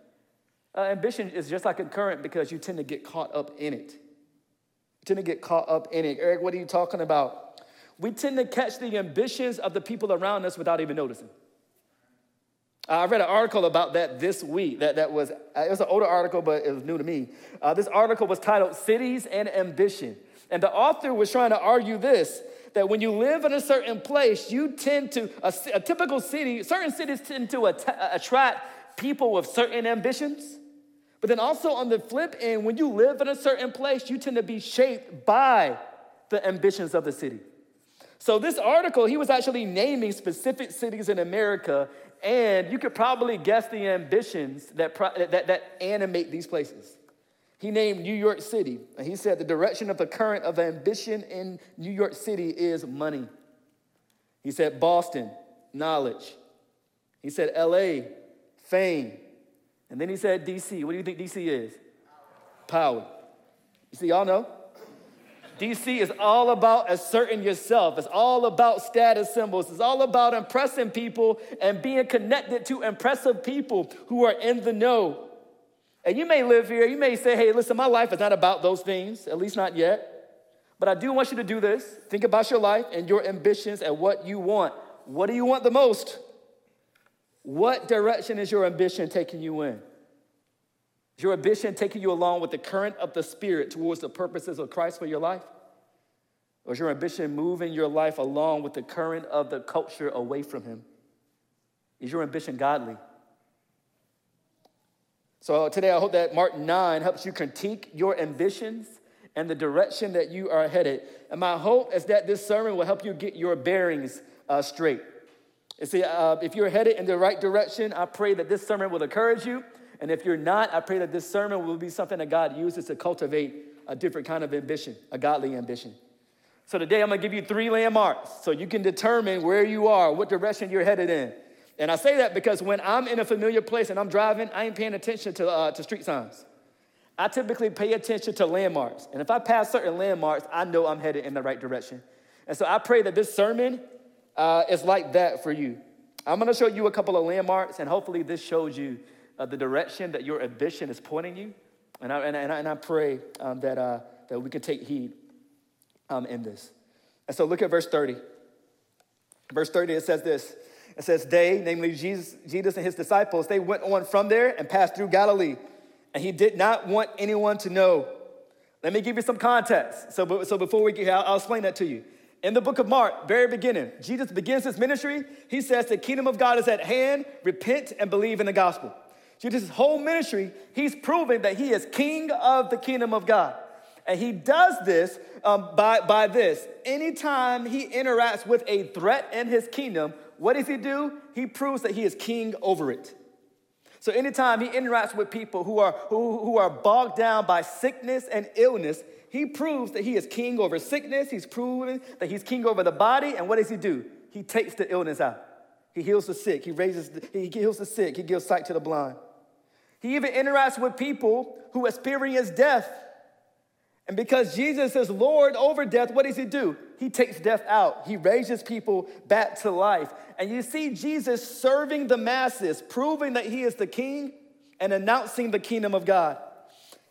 uh, 0.77 0.83
ambition 0.83 1.31
is 1.31 1.51
just 1.51 1.65
like 1.65 1.81
a 1.81 1.85
current 1.85 2.23
because 2.23 2.53
you 2.53 2.59
tend 2.59 2.79
to 2.79 2.85
get 2.85 3.03
caught 3.03 3.35
up 3.35 3.59
in 3.59 3.75
it. 3.75 3.97
Tend 5.05 5.19
to 5.19 5.23
get 5.23 5.41
caught 5.41 5.69
up 5.69 5.89
in 5.93 6.05
it. 6.05 6.19
Eric, 6.21 6.43
what 6.43 6.55
are 6.55 6.57
you 6.57 6.65
talking 6.65 7.01
about? 7.01 7.61
We 7.99 8.11
tend 8.11 8.37
to 8.39 8.45
catch 8.45 8.79
the 8.79 8.97
ambitions 8.97 9.59
of 9.59 9.75
the 9.75 9.81
people 9.81 10.13
around 10.13 10.45
us 10.45 10.59
without 10.59 10.81
even 10.81 10.97
noticing. 10.97 11.29
I 12.89 13.07
read 13.07 13.21
an 13.21 13.29
article 13.29 13.65
about 13.65 13.95
that 13.95 14.21
this 14.21 14.43
week. 14.43 14.81
That, 14.81 14.97
that 14.97 15.11
was, 15.11 15.31
it 15.31 15.71
was 15.71 15.81
an 15.81 15.87
older 15.89 16.07
article, 16.07 16.43
but 16.43 16.67
it 16.67 16.73
was 16.73 16.85
new 16.85 16.99
to 16.99 17.05
me. 17.05 17.29
Uh, 17.63 17.73
this 17.73 17.87
article 17.87 18.27
was 18.27 18.39
titled 18.39 18.75
Cities 18.75 19.27
and 19.27 19.49
Ambition. 19.49 20.17
And 20.51 20.63
the 20.63 20.71
author 20.71 21.15
was 21.15 21.31
trying 21.31 21.51
to 21.51 21.61
argue 21.61 21.99
this 21.99 22.43
that 22.75 22.89
when 22.89 23.01
you 23.01 23.13
live 23.13 23.45
in 23.45 23.53
a 23.53 23.61
certain 23.61 24.01
place, 24.01 24.51
you 24.51 24.73
tend 24.73 25.13
to, 25.13 25.31
a, 25.43 25.55
a 25.75 25.81
typical 25.81 26.21
city, 26.21 26.63
certain 26.65 26.91
cities 26.91 27.21
tend 27.21 27.49
to 27.51 27.67
att- 27.67 27.99
attract 28.13 28.99
people 28.99 29.33
with 29.33 29.47
certain 29.47 29.87
ambitions. 29.87 30.59
But 31.25 31.29
then 31.29 31.41
also 31.41 31.71
on 31.71 31.89
the 31.89 31.99
flip 31.99 32.37
end, 32.39 32.67
when 32.67 32.77
you 32.77 32.87
live 32.87 33.19
in 33.23 33.29
a 33.29 33.35
certain 33.35 33.73
place, 33.73 34.11
you 34.11 34.19
tend 34.19 34.37
to 34.37 34.43
be 34.43 34.61
shaped 34.61 35.25
by 35.25 35.79
the 36.29 36.47
ambitions 36.47 36.95
of 36.95 37.07
the 37.07 37.13
city. 37.13 37.41
So, 38.19 38.39
this 38.39 38.59
article, 38.59 39.07
he 39.07 39.17
was 39.17 39.31
actually 39.31 39.65
naming 39.65 40.13
specific 40.13 40.71
cities 40.71 41.09
in 41.09 41.21
America, 41.21 41.89
and 42.23 42.71
you 42.71 42.79
could 42.79 42.95
probably 42.95 43.39
guess 43.39 43.69
the 43.69 43.89
ambitions 43.89 44.67
that, 44.75 44.95
that, 45.31 45.47
that 45.47 45.79
animate 45.81 46.31
these 46.31 46.47
places. 46.47 46.99
He 47.57 47.71
named 47.71 48.01
New 48.01 48.13
York 48.13 48.43
City, 48.43 48.81
and 48.99 49.07
he 49.07 49.17
said 49.17 49.39
the 49.39 49.45
direction 49.45 49.89
of 49.89 49.97
the 49.97 50.07
current 50.07 50.45
of 50.45 50.59
ambition 50.59 51.23
in 51.23 51.59
New 51.79 51.91
York 51.91 52.13
City 52.13 52.51
is 52.51 52.85
money. 52.87 53.27
He 54.43 54.51
said 54.51 54.79
Boston, 54.79 55.31
knowledge. 55.73 56.35
He 57.23 57.31
said 57.31 57.51
LA, 57.57 58.11
fame. 58.65 59.13
And 59.91 60.01
then 60.01 60.09
he 60.09 60.17
said 60.17 60.47
DC. 60.47 60.85
What 60.85 60.93
do 60.93 60.99
you 60.99 61.05
think 61.05 61.19
DC 61.19 61.47
is? 61.47 61.75
Power. 62.67 63.07
You 63.93 63.99
see, 63.99 64.07
y'all 64.09 64.25
know? 64.25 64.47
DC 65.59 66.01
is 66.01 66.11
all 66.19 66.51
about 66.51 66.91
asserting 66.91 67.43
yourself. 67.43 67.97
It's 67.97 68.09
all 68.09 68.47
about 68.47 68.83
status 68.83 69.33
symbols. 69.33 69.71
It's 69.71 69.81
all 69.81 70.03
about 70.03 70.35
impressing 70.35 70.91
people 70.91 71.39
and 71.63 71.81
being 71.81 72.07
connected 72.07 72.67
to 72.67 72.83
impressive 72.83 73.45
people 73.45 73.93
who 74.09 74.25
are 74.25 74.33
in 74.33 74.63
the 74.63 74.73
know. 74.73 75.29
And 76.05 76.19
you 76.19 76.27
may 76.27 76.43
live 76.43 76.69
here, 76.69 76.85
you 76.87 76.99
may 76.99 77.17
say, 77.17 77.37
hey, 77.37 77.53
listen, 77.53 77.77
my 77.77 77.87
life 77.87 78.13
is 78.13 78.19
not 78.19 78.33
about 78.33 78.63
those 78.63 78.83
things, 78.83 79.27
at 79.27 79.39
least 79.39 79.57
not 79.57 79.77
yet. 79.77 80.11
But 80.79 80.89
I 80.89 80.95
do 80.95 81.13
want 81.13 81.31
you 81.31 81.37
to 81.37 81.45
do 81.45 81.61
this. 81.61 81.85
Think 82.11 82.25
about 82.25 82.51
your 82.51 82.61
life 82.61 82.87
and 82.93 83.09
your 83.09 83.27
ambitions 83.27 83.81
and 83.81 83.99
what 83.99 84.27
you 84.27 84.39
want. 84.39 84.75
What 85.07 85.29
do 85.29 85.35
you 85.35 85.45
want 85.45 85.63
the 85.63 85.71
most? 85.71 86.19
What 87.45 87.89
direction 87.89 88.39
is 88.39 88.51
your 88.51 88.65
ambition 88.65 89.09
taking 89.09 89.41
you 89.43 89.61
in? 89.63 89.75
Is 91.17 91.23
your 91.23 91.35
ambition 91.35 91.75
taking 91.75 92.01
you 92.01 92.11
along 92.11 92.41
with 92.41 92.51
the 92.51 92.59
current 92.59 92.97
of 92.97 93.13
the 93.13 93.23
Spirit 93.23 93.71
towards 93.71 94.01
the 94.01 94.09
purposes 94.09 94.59
of 94.59 94.71
Christ 94.71 94.99
for 94.99 95.07
your 95.07 95.21
life? 95.21 95.43
Or 96.65 96.73
is 96.73 96.79
your 96.79 96.91
ambition 96.91 97.37
moving 97.37 97.73
your 97.73 97.87
life 97.87 98.17
along 98.17 98.63
with 98.63 98.73
the 98.73 98.83
current 98.83 99.27
of 99.27 99.51
the 99.51 99.61
culture 99.61 100.09
away 100.09 100.43
from 100.43 100.65
Him? 100.65 100.83
Is 102.01 102.11
your 102.11 102.23
ambition 102.23 102.57
godly? 102.57 102.97
So 105.41 105.69
today 105.69 105.91
I 105.91 106.01
hope 106.01 106.13
that 106.13 106.35
Mark 106.35 106.57
9 106.57 107.03
helps 107.03 107.27
you 107.27 107.33
critique 107.33 107.91
your 107.93 108.19
ambitions 108.19 108.87
and 109.37 109.51
the 109.51 109.55
direction 109.55 110.15
that 110.15 110.31
you 110.31 110.49
are 110.49 110.67
headed. 110.67 111.03
And 111.31 111.39
my 111.39 111.59
hope 111.59 111.93
is 111.93 112.07
that 112.07 112.27
this 112.27 112.45
sermon 112.45 112.77
will 112.77 112.87
help 112.87 113.05
you 113.05 113.13
get 113.13 113.37
your 113.37 113.55
bearings 113.55 114.23
uh, 114.49 114.63
straight. 114.63 115.03
You 115.81 115.87
see, 115.87 116.03
uh, 116.05 116.37
if 116.37 116.55
you're 116.55 116.69
headed 116.69 116.97
in 116.97 117.07
the 117.07 117.19
right 117.19 117.41
direction, 117.41 117.93
I 117.93 118.07
pray 118.07 118.35
that 118.35 118.49
this 118.49 118.67
sermon 118.67 118.91
will 118.91 119.03
encourage 119.03 119.45
you. 119.45 119.65
And 120.01 120.11
if 120.11 120.25
you're 120.25 120.37
not, 120.37 120.73
I 120.73 120.81
pray 120.81 120.99
that 120.99 121.13
this 121.13 121.29
sermon 121.29 121.67
will 121.67 121.77
be 121.77 121.89
something 121.89 122.19
that 122.19 122.31
God 122.31 122.57
uses 122.57 122.87
to 122.87 122.97
cultivate 122.97 123.55
a 123.87 123.97
different 123.97 124.27
kind 124.27 124.45
of 124.45 124.55
ambition, 124.55 124.97
a 125.11 125.19
godly 125.19 125.57
ambition. 125.57 125.95
So 126.67 126.79
today 126.79 127.03
I'm 127.03 127.09
gonna 127.09 127.21
give 127.21 127.35
you 127.35 127.43
three 127.43 127.69
landmarks 127.71 128.31
so 128.43 128.51
you 128.51 128.67
can 128.67 128.83
determine 128.83 129.43
where 129.43 129.65
you 129.65 129.89
are, 129.89 130.13
what 130.13 130.29
direction 130.29 130.71
you're 130.71 130.85
headed 130.85 131.11
in. 131.11 131.33
And 131.79 131.91
I 131.91 131.97
say 131.97 132.17
that 132.19 132.35
because 132.35 132.63
when 132.63 132.81
I'm 132.83 133.09
in 133.09 133.19
a 133.19 133.25
familiar 133.25 133.61
place 133.61 133.91
and 133.91 133.99
I'm 133.99 134.09
driving, 134.09 134.49
I 134.55 134.65
ain't 134.65 134.77
paying 134.77 134.95
attention 134.95 135.35
to, 135.35 135.49
uh, 135.49 135.71
to 135.73 135.83
street 135.83 136.05
signs. 136.05 136.45
I 137.19 137.29
typically 137.29 137.71
pay 137.71 137.93
attention 137.93 138.35
to 138.37 138.47
landmarks. 138.47 139.09
And 139.13 139.21
if 139.21 139.31
I 139.31 139.39
pass 139.39 139.71
certain 139.71 139.99
landmarks, 139.99 140.47
I 140.53 140.65
know 140.65 140.87
I'm 140.87 141.01
headed 141.01 141.25
in 141.25 141.35
the 141.35 141.43
right 141.43 141.61
direction. 141.61 142.03
And 142.47 142.57
so 142.57 142.65
I 142.67 142.79
pray 142.79 143.03
that 143.03 143.15
this 143.15 143.35
sermon 143.35 143.81
uh, 144.37 144.65
is 144.69 144.85
like 144.85 145.13
that 145.13 145.43
for 145.43 145.53
you. 145.53 145.79
I'm 146.27 146.39
gonna 146.39 146.55
show 146.55 146.67
you 146.69 146.87
a 146.87 146.91
couple 146.91 147.17
of 147.17 147.25
landmarks, 147.25 147.79
and 147.79 147.89
hopefully, 147.89 148.23
this 148.23 148.43
shows 148.43 148.77
you 148.77 148.99
uh, 149.39 149.47
the 149.47 149.57
direction 149.57 150.13
that 150.13 150.25
your 150.25 150.43
ambition 150.43 150.91
is 150.91 151.01
pointing 151.01 151.37
you. 151.37 151.55
And 152.01 152.13
I, 152.13 152.21
and 152.21 152.37
I, 152.37 152.59
and 152.59 152.69
I 152.69 152.75
pray 152.75 153.21
um, 153.41 153.61
that, 153.61 153.79
uh, 153.79 154.01
that 154.29 154.41
we 154.41 154.51
can 154.51 154.61
take 154.61 154.83
heed 154.83 155.13
um, 156.11 156.27
in 156.27 156.43
this. 156.43 156.71
And 157.29 157.37
so, 157.37 157.45
look 157.45 157.63
at 157.63 157.71
verse 157.71 157.87
30. 157.87 158.17
Verse 159.53 159.71
30, 159.71 159.95
it 159.95 160.05
says 160.05 160.23
this 160.23 160.55
It 160.97 161.05
says, 161.05 161.27
They, 161.27 161.61
namely 161.63 161.95
Jesus, 161.95 162.37
Jesus 162.47 162.77
and 162.77 162.85
his 162.85 162.95
disciples, 162.95 163.47
they 163.47 163.61
went 163.61 163.83
on 163.83 164.05
from 164.05 164.29
there 164.29 164.59
and 164.59 164.69
passed 164.69 164.97
through 164.97 165.09
Galilee. 165.09 165.57
And 166.15 166.23
he 166.23 166.33
did 166.33 166.57
not 166.57 166.87
want 166.87 167.11
anyone 167.19 167.59
to 167.59 167.71
know. 167.71 168.09
Let 168.83 168.93
me 168.93 169.01
give 169.01 169.17
you 169.17 169.23
some 169.23 169.37
context. 169.37 170.13
So, 170.13 170.45
so 170.45 170.57
before 170.59 170.83
we 170.83 170.93
get 170.93 171.05
here, 171.05 171.15
I'll, 171.15 171.25
I'll 171.25 171.37
explain 171.37 171.63
that 171.63 171.77
to 171.77 171.87
you. 171.87 172.05
In 172.45 172.53
the 172.53 172.61
book 172.61 172.79
of 172.79 172.87
Mark, 172.87 173.27
very 173.27 173.49
beginning, 173.49 173.91
Jesus 174.03 174.31
begins 174.31 174.65
his 174.65 174.77
ministry. 174.77 175.25
He 175.49 175.63
says, 175.63 175.87
The 175.87 175.97
kingdom 175.97 176.27
of 176.27 176.37
God 176.37 176.59
is 176.59 176.69
at 176.69 176.85
hand. 176.85 177.25
Repent 177.43 177.95
and 177.99 178.11
believe 178.11 178.39
in 178.39 178.45
the 178.45 178.53
gospel. 178.53 178.95
Jesus' 179.39 179.71
whole 179.71 179.99
ministry, 179.99 180.53
he's 180.75 180.95
proving 180.95 181.41
that 181.41 181.57
he 181.57 181.71
is 181.71 181.87
king 181.91 182.31
of 182.31 182.69
the 182.69 182.77
kingdom 182.77 183.15
of 183.15 183.25
God. 183.25 183.55
And 184.07 184.21
he 184.21 184.31
does 184.31 184.75
this 184.85 185.19
um, 185.43 185.71
by, 185.75 186.01
by 186.01 186.27
this. 186.27 186.69
Anytime 186.85 187.65
he 187.65 187.89
interacts 187.89 188.47
with 188.47 188.63
a 188.67 188.89
threat 188.89 189.27
in 189.33 189.47
his 189.47 189.67
kingdom, 189.73 190.13
what 190.37 190.53
does 190.53 190.67
he 190.67 190.77
do? 190.77 191.15
He 191.35 191.47
proves 191.47 191.81
that 191.81 191.93
he 191.93 192.03
is 192.03 192.15
king 192.15 192.55
over 192.61 192.93
it. 192.93 193.15
So 194.05 194.13
anytime 194.13 194.61
he 194.61 194.69
interacts 194.69 195.15
with 195.15 195.31
people 195.31 195.65
who 195.65 195.79
are, 195.79 195.93
who, 196.11 196.39
who 196.41 196.59
are 196.59 196.69
bogged 196.69 197.17
down 197.17 197.47
by 197.47 197.63
sickness 197.63 198.27
and 198.31 198.51
illness, 198.55 199.03
he 199.31 199.47
proves 199.47 199.93
that 199.93 200.05
he 200.05 200.15
is 200.15 200.27
king 200.27 200.61
over 200.61 200.79
sickness. 200.79 201.31
He's 201.31 201.47
proven 201.47 202.03
that 202.19 202.31
he's 202.31 202.43
king 202.43 202.67
over 202.67 202.83
the 202.83 202.93
body. 202.93 203.35
And 203.35 203.49
what 203.49 203.57
does 203.57 203.71
he 203.71 203.79
do? 203.79 204.05
He 204.29 204.43
takes 204.43 204.75
the 204.75 204.93
illness 204.93 205.23
out. 205.23 205.43
He 205.95 206.03
heals 206.03 206.27
the 206.27 206.35
sick. 206.35 206.67
He 206.67 206.71
raises, 206.71 207.09
the, 207.09 207.27
he 207.33 207.49
heals 207.49 207.79
the 207.79 207.87
sick. 207.87 208.19
He 208.19 208.23
gives 208.23 208.45
sight 208.45 208.67
to 208.67 208.75
the 208.75 208.79
blind. 208.79 209.17
He 210.01 210.17
even 210.17 210.35
interacts 210.35 210.79
with 210.79 210.99
people 210.99 211.57
who 211.73 211.87
experience 211.87 212.51
death. 212.51 212.87
And 214.07 214.17
because 214.17 214.55
Jesus 214.55 214.95
is 214.97 215.09
Lord 215.09 215.57
over 215.57 215.87
death, 215.87 216.13
what 216.13 216.27
does 216.27 216.37
he 216.37 216.45
do? 216.45 216.77
He 216.99 217.09
takes 217.09 217.41
death 217.41 217.63
out. 217.67 218.07
He 218.07 218.17
raises 218.17 218.63
people 218.63 219.09
back 219.29 219.61
to 219.63 219.71
life. 219.71 220.13
And 220.39 220.51
you 220.51 220.63
see 220.63 220.95
Jesus 220.95 221.61
serving 221.61 222.09
the 222.09 222.19
masses, 222.19 222.83
proving 222.83 223.33
that 223.35 223.47
he 223.47 223.63
is 223.63 223.77
the 223.77 223.87
king 223.87 224.33
and 224.79 224.93
announcing 224.93 225.51
the 225.51 225.59
kingdom 225.59 225.95
of 225.95 226.05
God. 226.05 226.37